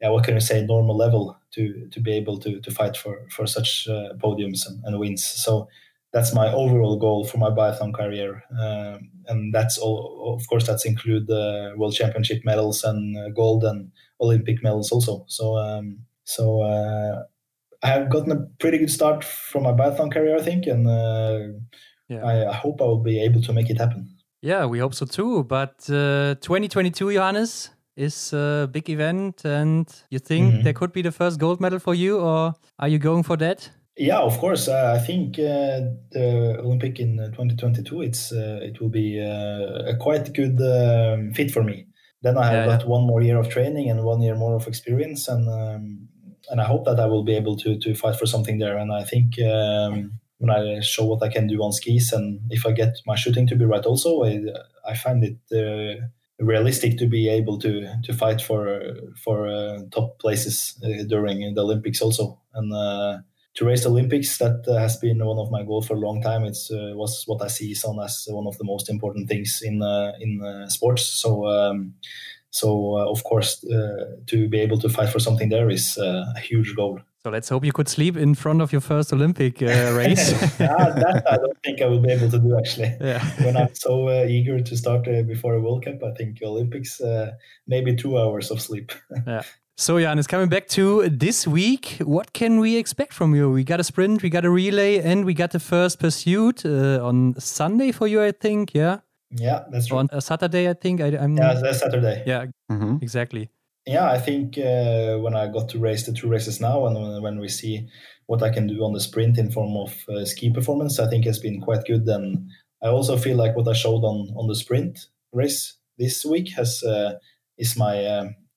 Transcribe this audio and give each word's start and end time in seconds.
yeah, 0.00 0.10
what 0.10 0.24
can 0.24 0.36
I 0.36 0.40
say, 0.40 0.64
normal 0.64 0.96
level 0.96 1.38
to 1.52 1.88
to 1.90 2.00
be 2.00 2.12
able 2.12 2.38
to 2.40 2.60
to 2.60 2.70
fight 2.70 2.96
for 2.96 3.26
for 3.30 3.46
such 3.46 3.88
uh, 3.88 4.14
podiums 4.22 4.66
and, 4.66 4.82
and, 4.84 4.98
wins. 4.98 5.24
So 5.24 5.68
that's 6.12 6.34
my 6.34 6.52
overall 6.52 6.98
goal 6.98 7.24
for 7.24 7.38
my 7.38 7.50
biathlon 7.50 7.94
career, 7.94 8.42
um, 8.60 9.10
and 9.28 9.54
that's 9.54 9.78
all. 9.78 10.36
Of 10.36 10.46
course, 10.48 10.66
that's 10.66 10.84
include 10.84 11.26
the 11.26 11.74
world 11.76 11.94
championship 11.94 12.44
medals 12.44 12.84
and 12.84 13.16
uh, 13.16 13.28
gold 13.30 13.64
and 13.64 13.92
Olympic 14.24 14.62
medals 14.62 14.90
also. 14.92 15.24
So 15.28 15.56
um, 15.56 15.98
so 16.24 16.62
uh, 16.62 17.22
I 17.82 17.88
have 17.88 18.10
gotten 18.10 18.32
a 18.32 18.46
pretty 18.58 18.78
good 18.78 18.90
start 18.90 19.22
from 19.22 19.64
my 19.64 19.72
biathlon 19.72 20.10
career, 20.10 20.36
I 20.36 20.42
think, 20.42 20.66
and 20.66 20.86
uh, 20.88 21.38
yeah. 22.08 22.24
I, 22.24 22.48
I, 22.48 22.52
hope 22.54 22.80
I 22.80 22.84
will 22.84 23.02
be 23.02 23.22
able 23.22 23.42
to 23.42 23.52
make 23.52 23.68
it 23.68 23.78
happen. 23.78 24.16
Yeah, 24.40 24.64
we 24.64 24.78
hope 24.78 24.94
so 24.94 25.04
too. 25.04 25.44
But 25.44 25.88
uh, 25.90 26.34
2022, 26.40 27.12
Johannes, 27.12 27.70
is 27.96 28.32
a 28.32 28.68
big 28.72 28.88
event, 28.88 29.44
and 29.44 29.86
you 30.10 30.18
think 30.18 30.52
mm-hmm. 30.52 30.62
there 30.64 30.72
could 30.72 30.92
be 30.92 31.02
the 31.02 31.12
first 31.12 31.38
gold 31.38 31.60
medal 31.60 31.78
for 31.78 31.94
you, 31.94 32.18
or 32.18 32.54
are 32.78 32.88
you 32.88 32.98
going 32.98 33.22
for 33.22 33.36
that? 33.36 33.70
Yeah, 33.96 34.18
of 34.18 34.38
course. 34.38 34.66
Uh, 34.66 34.98
I 34.98 35.04
think 35.04 35.38
uh, 35.38 35.92
the 36.10 36.58
Olympic 36.60 36.98
in 36.98 37.18
2022, 37.18 38.02
it's 38.02 38.32
uh, 38.32 38.60
it 38.62 38.80
will 38.80 38.88
be 38.88 39.20
uh, 39.20 39.92
a 39.92 39.96
quite 39.96 40.32
good 40.32 40.58
um, 40.60 41.32
fit 41.32 41.50
for 41.50 41.62
me 41.62 41.86
then 42.24 42.38
I 42.38 42.46
have 42.46 42.54
yeah, 42.54 42.66
got 42.66 42.80
yeah. 42.80 42.88
one 42.88 43.06
more 43.06 43.22
year 43.22 43.38
of 43.38 43.50
training 43.50 43.90
and 43.90 44.02
one 44.02 44.22
year 44.22 44.34
more 44.34 44.56
of 44.56 44.66
experience, 44.66 45.28
and 45.28 45.46
um, 45.48 46.08
and 46.50 46.60
I 46.60 46.64
hope 46.64 46.86
that 46.86 46.98
I 46.98 47.06
will 47.06 47.22
be 47.22 47.36
able 47.36 47.56
to 47.58 47.78
to 47.78 47.94
fight 47.94 48.16
for 48.16 48.26
something 48.26 48.58
there. 48.58 48.78
And 48.78 48.90
I 48.92 49.04
think 49.04 49.38
um, 49.40 50.18
when 50.38 50.50
I 50.50 50.80
show 50.80 51.04
what 51.04 51.22
I 51.22 51.28
can 51.28 51.46
do 51.46 51.62
on 51.62 51.72
skis, 51.72 52.12
and 52.12 52.40
if 52.50 52.66
I 52.66 52.72
get 52.72 52.96
my 53.06 53.14
shooting 53.14 53.46
to 53.48 53.56
be 53.56 53.66
right, 53.66 53.84
also 53.84 54.24
I, 54.24 54.42
I 54.88 54.94
find 54.96 55.22
it 55.22 55.38
uh, 55.52 56.06
realistic 56.38 56.98
to 56.98 57.06
be 57.06 57.28
able 57.28 57.58
to 57.58 57.70
to 58.02 58.12
fight 58.14 58.40
for 58.40 58.80
for 59.22 59.46
uh, 59.46 59.80
top 59.92 60.18
places 60.18 60.80
uh, 60.82 61.04
during 61.06 61.54
the 61.54 61.60
Olympics 61.60 62.00
also, 62.00 62.40
and 62.54 62.72
uh, 62.72 63.18
to 63.54 63.64
race 63.64 63.84
the 63.84 63.90
Olympics, 63.90 64.38
that 64.38 64.64
uh, 64.66 64.78
has 64.78 64.96
been 64.96 65.24
one 65.24 65.38
of 65.38 65.50
my 65.50 65.62
goals 65.62 65.86
for 65.86 65.94
a 65.94 66.00
long 66.00 66.20
time. 66.20 66.44
It 66.44 66.58
uh, 66.72 66.96
was 66.96 67.22
what 67.26 67.42
I 67.42 67.48
see 67.48 67.74
on 67.86 68.02
as 68.04 68.26
one 68.28 68.46
of 68.46 68.58
the 68.58 68.64
most 68.64 68.90
important 68.90 69.28
things 69.28 69.60
in 69.62 69.82
uh, 69.82 70.12
in 70.20 70.42
uh, 70.42 70.68
sports. 70.68 71.02
So, 71.06 71.46
um, 71.46 71.94
so 72.50 72.96
uh, 72.98 73.10
of 73.10 73.22
course, 73.22 73.64
uh, 73.64 74.16
to 74.26 74.48
be 74.48 74.60
able 74.60 74.78
to 74.78 74.88
fight 74.88 75.08
for 75.08 75.20
something 75.20 75.50
there 75.50 75.70
is 75.70 75.96
a 75.98 76.40
huge 76.40 76.74
goal. 76.74 77.00
So 77.22 77.30
let's 77.30 77.48
hope 77.48 77.64
you 77.64 77.72
could 77.72 77.88
sleep 77.88 78.18
in 78.18 78.34
front 78.34 78.60
of 78.60 78.70
your 78.70 78.82
first 78.82 79.12
Olympic 79.12 79.60
race. 79.60 80.32
yeah, 80.60 80.90
that 80.90 81.22
I 81.30 81.36
don't 81.36 81.58
think 81.64 81.80
I 81.80 81.86
will 81.86 82.00
be 82.00 82.12
able 82.12 82.30
to 82.30 82.38
do 82.38 82.58
actually. 82.58 82.94
Yeah. 83.00 83.24
when 83.42 83.56
I'm 83.56 83.74
so 83.74 84.10
eager 84.24 84.60
to 84.60 84.76
start 84.76 85.04
before 85.26 85.54
a 85.54 85.60
World 85.60 85.84
Cup, 85.84 86.02
I 86.02 86.12
think 86.12 86.42
Olympics 86.42 87.00
maybe 87.66 87.96
two 87.96 88.18
hours 88.18 88.50
of 88.50 88.60
sleep. 88.60 88.92
yeah. 89.26 89.42
So, 89.76 89.98
Johannes, 89.98 90.28
coming 90.28 90.48
back 90.48 90.68
to 90.68 91.08
this 91.08 91.48
week, 91.48 91.96
what 92.04 92.32
can 92.32 92.60
we 92.60 92.76
expect 92.76 93.12
from 93.12 93.34
you? 93.34 93.50
We 93.50 93.64
got 93.64 93.80
a 93.80 93.84
sprint, 93.84 94.22
we 94.22 94.30
got 94.30 94.44
a 94.44 94.50
relay, 94.50 94.98
and 94.98 95.24
we 95.24 95.34
got 95.34 95.50
the 95.50 95.58
first 95.58 95.98
pursuit 95.98 96.64
uh, 96.64 97.04
on 97.04 97.34
Sunday 97.40 97.90
for 97.90 98.06
you, 98.06 98.22
I 98.22 98.30
think. 98.30 98.72
Yeah. 98.72 98.98
Yeah, 99.32 99.64
that's 99.72 99.88
true. 99.88 99.98
On 99.98 100.08
a 100.12 100.20
Saturday, 100.20 100.70
I 100.70 100.74
think. 100.74 101.00
I, 101.00 101.08
am 101.08 101.36
Yeah, 101.36 101.54
that's 101.54 101.80
Saturday. 101.80 102.22
Yeah, 102.24 102.46
mm-hmm. 102.70 102.98
exactly. 103.02 103.50
Yeah, 103.84 104.08
I 104.08 104.18
think 104.18 104.56
uh, 104.58 105.18
when 105.18 105.34
I 105.34 105.48
got 105.48 105.68
to 105.70 105.80
race 105.80 106.06
the 106.06 106.12
two 106.12 106.28
races 106.28 106.60
now, 106.60 106.86
and 106.86 107.20
when 107.20 107.40
we 107.40 107.48
see 107.48 107.88
what 108.26 108.44
I 108.44 108.50
can 108.50 108.68
do 108.68 108.84
on 108.84 108.92
the 108.92 109.00
sprint 109.00 109.38
in 109.38 109.50
form 109.50 109.76
of 109.76 109.92
uh, 110.08 110.24
ski 110.24 110.50
performance, 110.50 111.00
I 111.00 111.08
think 111.08 111.24
has 111.24 111.40
been 111.40 111.60
quite 111.60 111.84
good. 111.84 112.06
And 112.06 112.48
I 112.80 112.88
also 112.88 113.16
feel 113.16 113.36
like 113.36 113.56
what 113.56 113.66
I 113.66 113.72
showed 113.72 114.04
on 114.04 114.32
on 114.36 114.46
the 114.46 114.54
sprint 114.54 115.06
race 115.32 115.78
this 115.98 116.24
week 116.24 116.52
has 116.52 116.80
uh, 116.84 117.14
is 117.58 117.76
my 117.76 118.06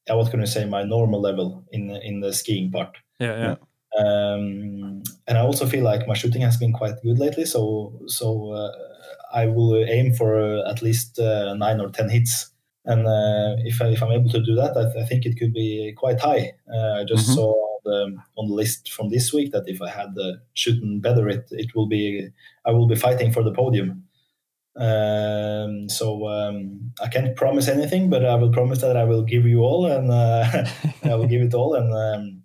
um, 0.09 0.17
what 0.17 0.31
can 0.31 0.41
I 0.41 0.45
say 0.45 0.65
my 0.65 0.83
normal 0.83 1.21
level 1.21 1.63
in 1.71 1.89
in 1.91 2.19
the 2.21 2.33
skiing 2.33 2.71
part. 2.71 2.97
Yeah, 3.19 3.37
yeah. 3.37 3.55
Um, 3.97 5.01
and 5.27 5.37
I 5.37 5.41
also 5.41 5.65
feel 5.65 5.83
like 5.83 6.07
my 6.07 6.13
shooting 6.13 6.41
has 6.41 6.57
been 6.57 6.73
quite 6.73 7.01
good 7.03 7.19
lately. 7.19 7.45
So 7.45 7.99
so 8.07 8.51
uh, 8.51 8.71
I 9.33 9.47
will 9.47 9.75
aim 9.75 10.13
for 10.13 10.39
uh, 10.39 10.69
at 10.69 10.81
least 10.81 11.19
uh, 11.19 11.53
nine 11.55 11.79
or 11.79 11.89
ten 11.89 12.09
hits. 12.09 12.51
And 12.85 13.05
uh, 13.05 13.57
if 13.65 13.81
I, 13.81 13.87
if 13.87 14.01
I'm 14.01 14.11
able 14.13 14.29
to 14.29 14.41
do 14.41 14.55
that, 14.55 14.77
I, 14.77 14.83
th- 14.83 15.03
I 15.03 15.05
think 15.05 15.25
it 15.25 15.37
could 15.37 15.51
be 15.53 15.93
quite 15.97 16.21
high. 16.21 16.53
Uh, 16.73 17.01
I 17.01 17.03
just 17.03 17.27
Mhm. 17.29 17.35
saw 17.35 17.51
on 17.51 17.79
the, 17.83 18.17
on 18.37 18.47
the 18.47 18.53
list 18.53 18.91
from 18.93 19.09
this 19.09 19.33
week 19.33 19.51
that 19.51 19.67
if 19.67 19.81
I 19.81 19.89
had 19.89 20.15
the 20.15 20.41
shooting 20.53 21.01
better, 21.01 21.27
it 21.27 21.47
it 21.51 21.75
will 21.75 21.87
be 21.87 22.29
I 22.65 22.71
will 22.71 22.87
be 22.87 22.95
fighting 22.95 23.31
for 23.33 23.43
the 23.43 23.51
podium. 23.53 24.06
Um, 24.77 25.89
so 25.89 26.27
um, 26.27 26.91
I 27.03 27.07
can't 27.07 27.35
promise 27.35 27.67
anything, 27.67 28.09
but 28.09 28.23
I 28.25 28.35
will 28.35 28.51
promise 28.51 28.81
that 28.81 28.95
I 28.95 29.03
will 29.05 29.23
give 29.23 29.45
you 29.45 29.61
all, 29.61 29.85
and 29.87 30.11
uh, 30.11 30.65
I 31.03 31.15
will 31.15 31.27
give 31.27 31.41
it 31.41 31.53
all, 31.53 31.73
and 31.75 31.91
um, 31.93 32.43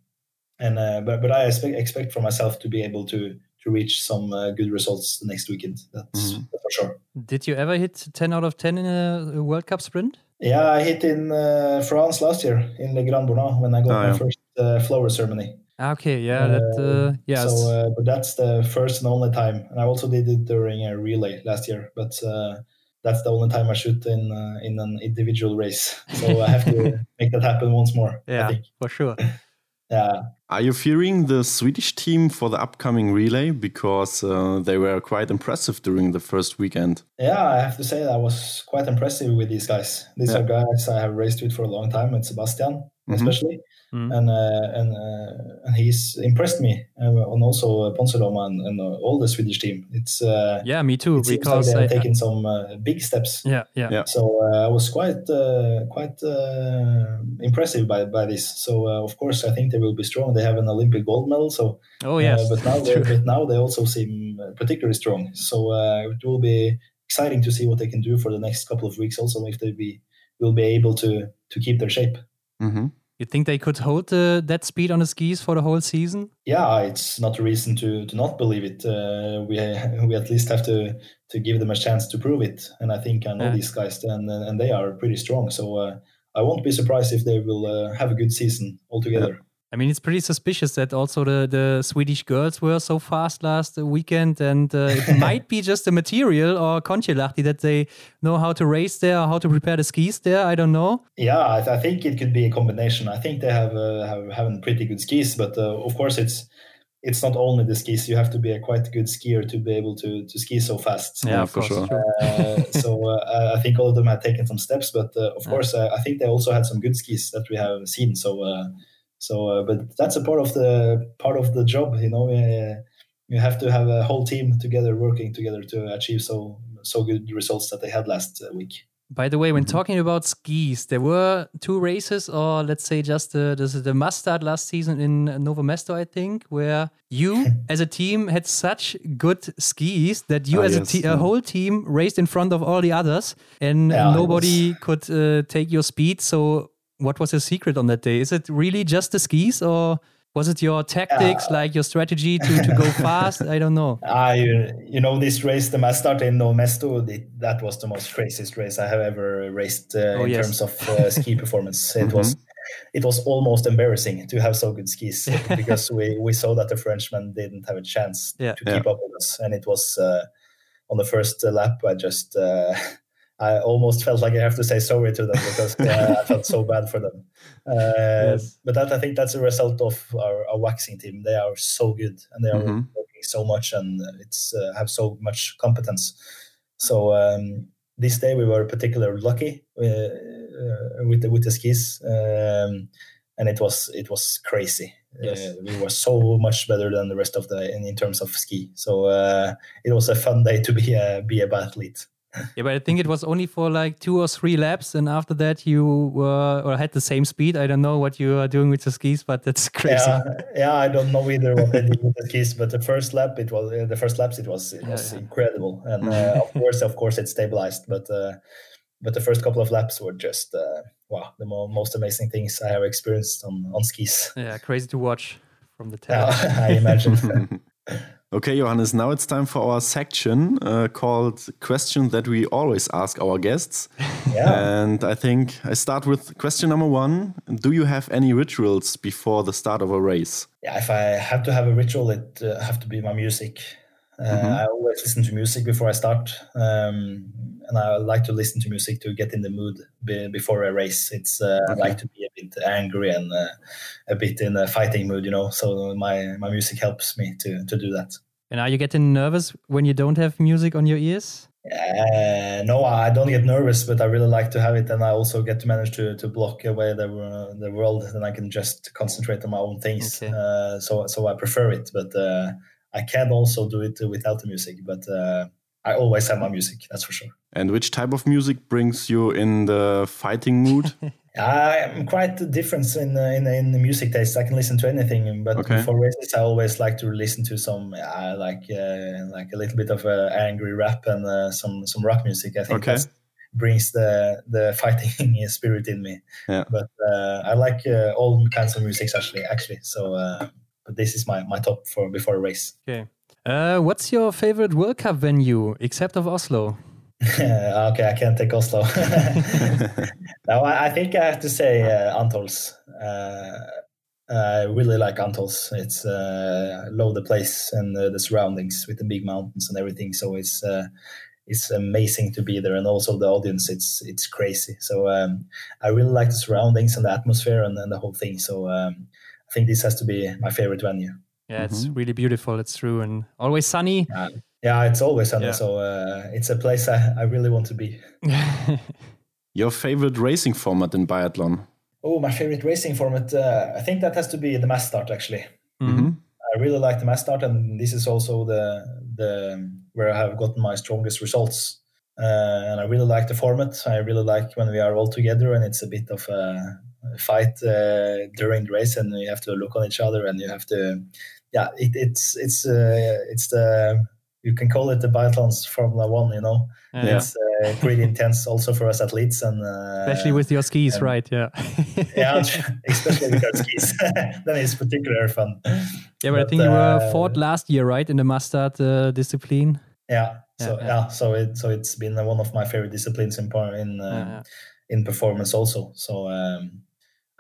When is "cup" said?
9.66-9.80, 304.99-305.16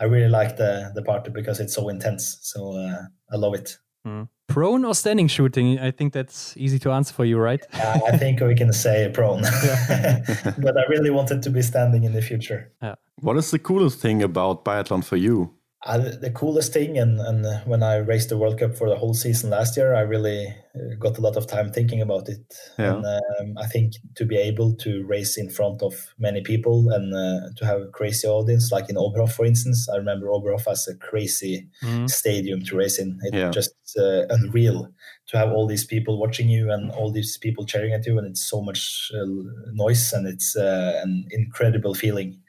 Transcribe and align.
I 0.02 0.06
really 0.06 0.28
like 0.28 0.56
the 0.56 0.90
the 0.94 1.02
part 1.02 1.32
because 1.32 1.60
it's 1.60 1.74
so 1.74 1.88
intense. 1.88 2.38
So 2.42 2.72
uh, 2.72 3.02
I 3.32 3.36
love 3.36 3.54
it. 3.54 3.78
Mm. 4.06 4.28
Prone 4.48 4.84
or 4.84 4.94
standing 4.94 5.28
shooting? 5.28 5.78
I 5.78 5.92
think 5.92 6.12
that's 6.12 6.56
easy 6.56 6.78
to 6.80 6.90
answer 6.90 7.14
for 7.14 7.24
you, 7.24 7.38
right? 7.38 7.64
Uh, 7.74 8.00
I 8.08 8.18
think 8.18 8.40
we 8.40 8.54
can 8.54 8.72
say 8.72 9.10
prone, 9.14 9.42
but 10.58 10.76
I 10.76 10.84
really 10.88 11.10
wanted 11.10 11.42
to 11.42 11.50
be 11.50 11.62
standing 11.62 12.04
in 12.04 12.12
the 12.12 12.22
future. 12.22 12.72
What 13.20 13.36
is 13.36 13.50
the 13.50 13.58
coolest 13.58 14.00
thing 14.00 14.22
about 14.22 14.64
biathlon 14.64 15.04
for 15.04 15.16
you? 15.16 15.54
Uh, 15.84 15.98
the 15.98 16.30
coolest 16.30 16.72
thing, 16.72 16.96
and, 16.96 17.18
and 17.18 17.44
when 17.66 17.82
I 17.82 17.96
raced 17.96 18.28
the 18.28 18.38
World 18.38 18.56
Cup 18.60 18.76
for 18.76 18.88
the 18.88 18.94
whole 18.94 19.14
season 19.14 19.50
last 19.50 19.76
year, 19.76 19.96
I 19.96 20.02
really 20.02 20.46
uh, 20.76 20.94
got 21.00 21.18
a 21.18 21.20
lot 21.20 21.36
of 21.36 21.48
time 21.48 21.72
thinking 21.72 22.00
about 22.00 22.28
it. 22.28 22.54
Yeah. 22.78 22.98
And 22.98 23.04
um, 23.04 23.58
I 23.58 23.66
think 23.66 23.94
to 24.14 24.24
be 24.24 24.36
able 24.36 24.76
to 24.76 25.04
race 25.04 25.36
in 25.36 25.50
front 25.50 25.82
of 25.82 26.14
many 26.18 26.40
people 26.40 26.88
and 26.90 27.12
uh, 27.12 27.48
to 27.56 27.66
have 27.66 27.80
a 27.80 27.88
crazy 27.88 28.28
audience, 28.28 28.70
like 28.70 28.88
in 28.90 28.94
Oberhof, 28.96 29.32
for 29.32 29.44
instance, 29.44 29.88
I 29.88 29.96
remember 29.96 30.26
Oberhof 30.28 30.70
as 30.70 30.86
a 30.86 30.94
crazy 30.96 31.68
Mhm. 31.82 32.08
stadium 32.08 32.62
to 32.66 32.76
race 32.76 33.00
in. 33.00 33.18
It's 33.24 33.34
Yeah. 33.34 33.50
just 33.50 33.74
uh, 33.98 34.26
unreal 34.30 34.88
to 35.26 35.36
have 35.36 35.50
all 35.50 35.66
these 35.66 35.84
people 35.84 36.16
watching 36.16 36.48
you 36.48 36.70
and 36.70 36.92
all 36.92 37.10
these 37.10 37.36
people 37.38 37.66
cheering 37.66 37.92
at 37.92 38.06
you, 38.06 38.18
and 38.18 38.26
it's 38.28 38.40
so 38.48 38.62
much 38.62 39.10
uh, 39.14 39.26
noise 39.72 40.12
and 40.12 40.28
it's 40.28 40.54
uh, 40.56 41.00
an 41.02 41.26
incredible 41.32 41.94
feeling. 41.94 42.40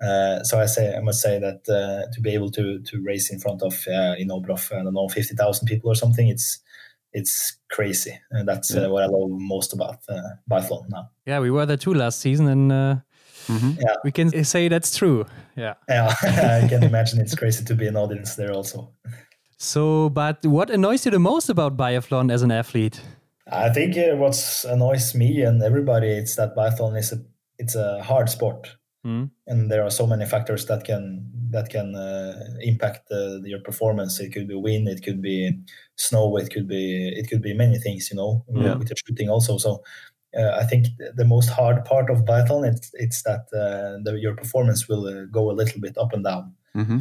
Uh, 0.00 0.42
so 0.44 0.60
I 0.60 0.66
say 0.66 0.94
I 0.96 1.00
must 1.00 1.20
say 1.20 1.38
that 1.40 1.68
uh, 1.68 2.12
to 2.12 2.20
be 2.20 2.30
able 2.34 2.50
to 2.52 2.80
to 2.80 3.02
race 3.02 3.30
in 3.32 3.40
front 3.40 3.62
of 3.62 3.84
uh, 3.88 4.14
in 4.18 4.28
Oberhof, 4.28 4.72
I 4.72 4.82
don't 4.82 4.94
know, 4.94 5.08
fifty 5.08 5.34
thousand 5.34 5.66
people 5.66 5.90
or 5.90 5.94
something, 5.96 6.28
it's 6.28 6.60
it's 7.12 7.56
crazy, 7.70 8.12
and 8.30 8.46
that's 8.48 8.70
Yeah. 8.70 8.86
uh, 8.86 8.90
what 8.90 9.02
I 9.02 9.06
love 9.06 9.30
most 9.30 9.72
about 9.72 9.98
uh, 10.08 10.20
biathlon 10.50 10.88
now. 10.90 11.10
Yeah, 11.26 11.40
we 11.40 11.50
were 11.50 11.66
there 11.66 11.76
too 11.78 11.94
last 11.94 12.20
season, 12.20 12.46
and 12.48 12.70
uh, 12.72 12.96
Yeah, 13.48 13.96
we 14.04 14.12
can 14.12 14.44
say 14.44 14.68
that's 14.68 14.96
true. 14.96 15.24
Yeah. 15.56 15.74
yeah, 15.88 16.14
I 16.62 16.68
can 16.68 16.84
imagine 16.84 17.20
it's 17.20 17.34
crazy 17.34 17.64
to 17.64 17.74
be 17.74 17.86
an 17.88 17.96
audience 17.96 18.36
there 18.36 18.52
also. 18.52 18.92
So, 19.56 20.10
but 20.10 20.44
what 20.46 20.70
annoys 20.70 21.04
you 21.04 21.10
the 21.10 21.18
most 21.18 21.48
about 21.48 21.76
biathlon 21.76 22.30
as 22.30 22.42
an 22.42 22.50
athlete? 22.52 23.00
I 23.50 23.70
think 23.70 23.96
uh, 23.96 24.14
what 24.16 24.64
annoys 24.68 25.14
me 25.14 25.42
and 25.42 25.62
everybody 25.62 26.08
is 26.08 26.36
that 26.36 26.54
biathlon 26.54 26.96
is 26.98 27.12
a 27.12 27.16
it's 27.58 27.74
a 27.74 28.02
hard 28.02 28.28
sport. 28.28 28.76
Mm. 29.08 29.30
and 29.46 29.70
there 29.70 29.82
are 29.84 29.90
so 29.90 30.06
many 30.06 30.26
factors 30.26 30.66
that 30.66 30.84
can 30.84 31.04
that 31.50 31.70
can 31.70 31.94
uh, 31.94 32.34
impact 32.60 33.10
uh, 33.10 33.40
your 33.44 33.60
performance. 33.60 34.20
It 34.20 34.32
could 34.34 34.46
be 34.48 34.54
wind, 34.54 34.88
it 34.88 35.02
could 35.02 35.22
be 35.22 35.36
snow, 35.96 36.36
it 36.36 36.50
could 36.52 36.68
be 36.68 36.84
it 37.20 37.28
could 37.30 37.42
be 37.42 37.54
many 37.54 37.78
things, 37.78 38.10
you 38.10 38.16
know, 38.18 38.44
Yeah. 38.48 38.76
with 38.78 38.88
the 38.88 38.96
shooting 39.06 39.30
also. 39.30 39.56
So 39.58 39.82
uh, 40.38 40.50
I 40.62 40.64
think 40.70 40.86
the 41.16 41.24
most 41.24 41.48
hard 41.48 41.84
part 41.84 42.10
of 42.10 42.24
biathlon 42.26 42.66
it's 42.70 42.90
it's 43.04 43.22
that 43.22 43.44
uh, 43.62 43.98
the, 44.04 44.18
your 44.20 44.34
performance 44.36 44.88
will 44.88 45.06
uh, 45.06 45.24
go 45.32 45.50
a 45.50 45.56
little 45.60 45.80
bit 45.80 45.96
up 45.98 46.12
and 46.12 46.24
down. 46.24 46.54
hmm 46.74 46.98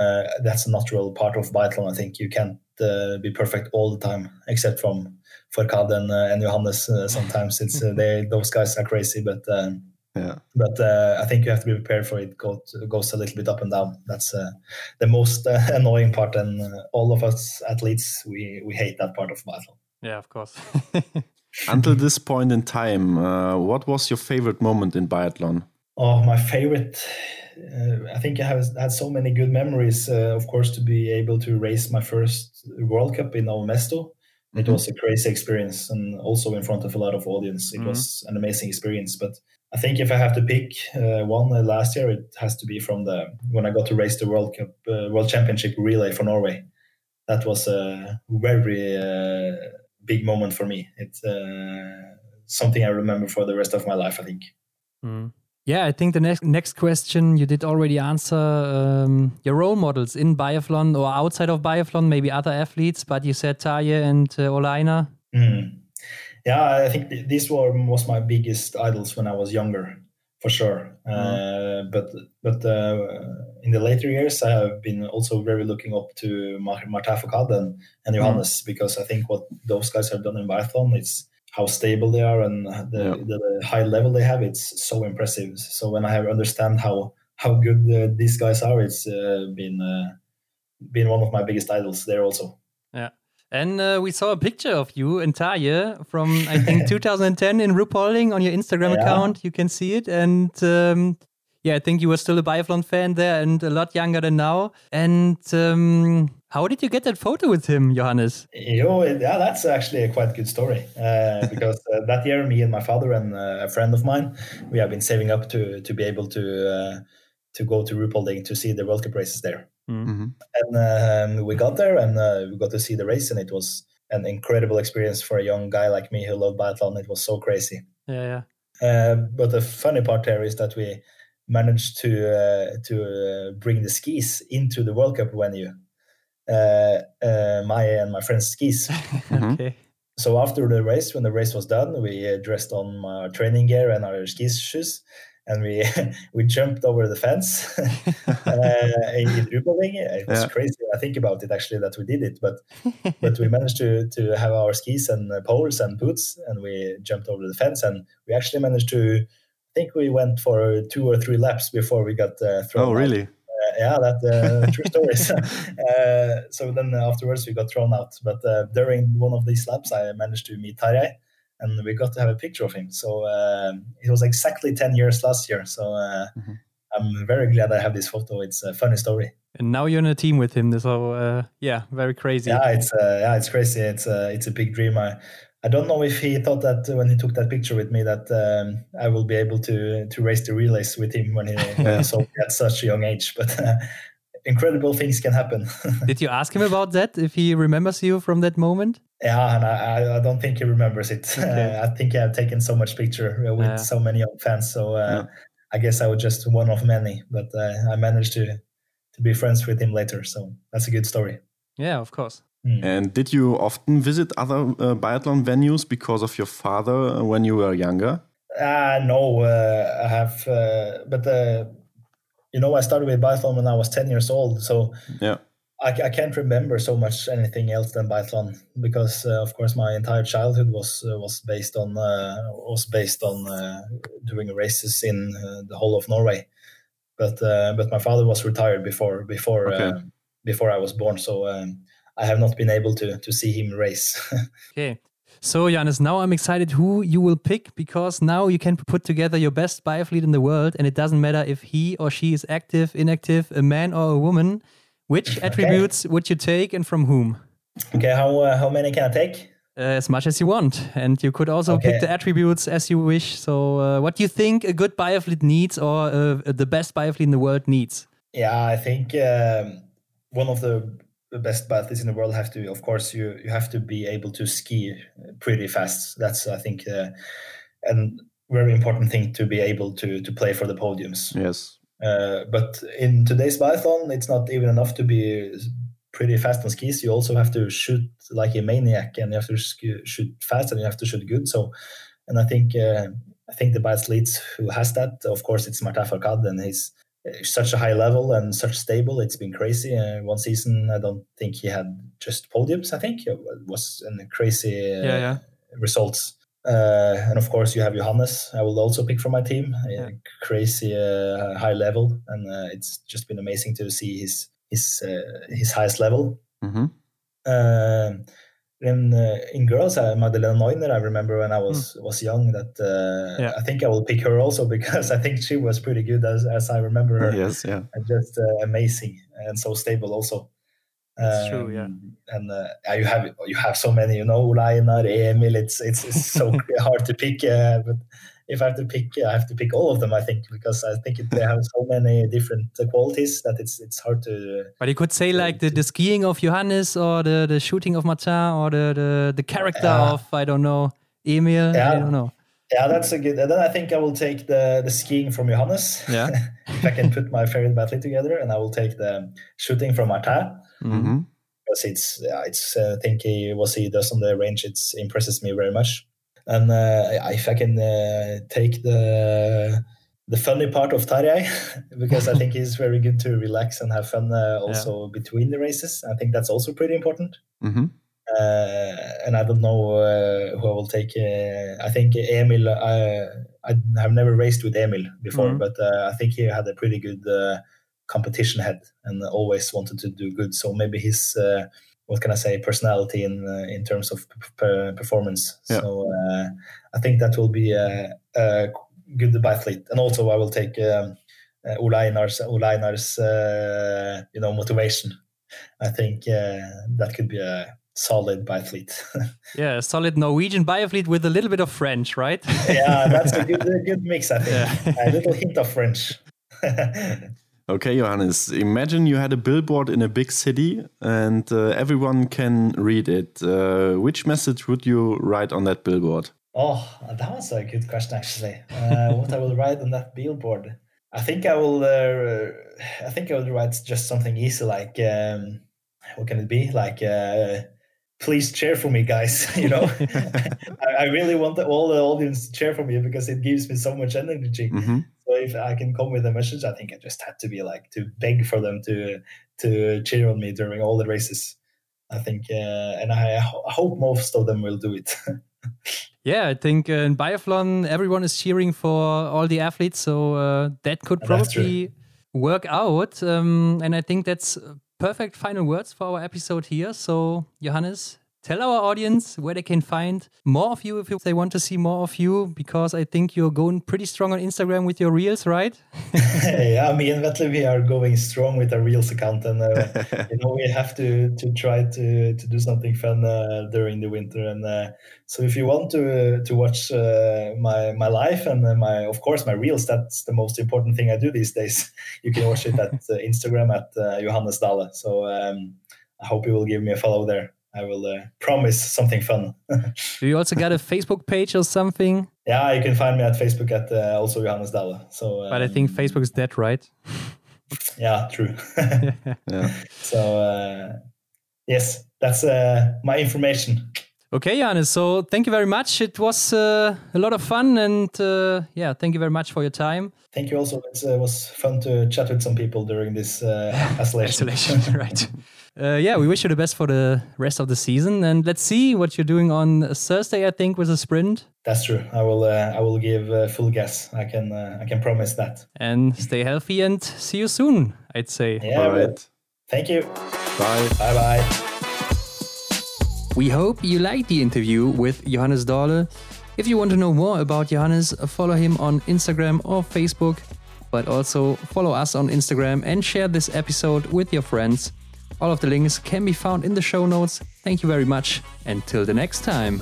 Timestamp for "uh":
0.00-0.22, 2.80-3.18, 6.10-6.32, 6.88-7.08, 7.82-7.92, 10.80-11.20, 14.34-14.50, 15.46-15.60, 16.60-16.82, 23.18-23.56, 27.58-28.08, 30.08-30.34, 40.96-41.24, 41.52-41.62, 44.88-45.08, 48.96-49.56, 51.22-52.16, 64.36-64.48, 71.06-71.82, 72.64-72.98, 87.90-88.14, 89.06-89.46, 89.80-90.16, 93.80-93.98, 110.96-111.46, 111.92-112.06, 113.34-113.58, 116.70-117.00, 122.18-122.46, 128.88-129.14, 132.30-132.76, 133.04-133.52, 136.48-137.02, 137.22-137.62, 142.28-142.38, 147.78-149.12, 155.32-155.40, 162.42-162.62, 163.22-163.72, 164.26-164.70, 165.30-166.42, 168.44-168.64, 175.94-176.26, 181.12-181.42, 182.92-183.18, 184.06-184.30, 193.60-193.74, 203.48-203.54, 204.96-204.98, 207.54-207.92, 214.78-214.94, 216.94-217.22, 218.60-219.00, 219.40-220.04, 220.48-220.98, 221.26-221.64, 229.24-229.40, 231.08-231.18, 231.96-232.36, 233.48-233.82, 235.36-235.62, 237.42-237.74, 239.88-240.00, 258.40-258.56, 259.78-259.96, 263.80-264.00, 266.08-266.42, 276.88-277.10, 282.02-282.44, 292.74-293.08, 299.96-300.22, 304.94-305.02, 306.66-307.16, 309.74-309.88, 310.94-311.58, 312.46-312.68, 315.02-315.46, 319.12-319.38, 319.98-320.14, 322.80-323.36, 328.38-328.64, 332.50-332.68, 337.44-337.80, 342.80-342.86, 362.76-362.96, 366.70-367.30, 367.78-368.40, 374.32-374.60, 378.38-378.94, 379.96-380.56, 381.16-381.84, 401.68-401.76, 403.18-404.22, 406.28-406.60, 421.52-421.68, 423.40-423.94, 428.70-429.12, 431.84-432.50, 437.02-437.62, 452.50-453.00, 456.90-457.06, 460.34-460.70, 479.60-479.88, 483.24-483.68, 484.64-484.90, 486.90-487.50, 488.66-488.74, 492.94-493.18, 498.04-498.26, 503.92-504.18, 510.40-510.92, 512.42-512.94, 516.52-516.96, 518.20-518.62, 521.04-521.18, 523.42-523.72, 525.78-525.96, 532.44-532.74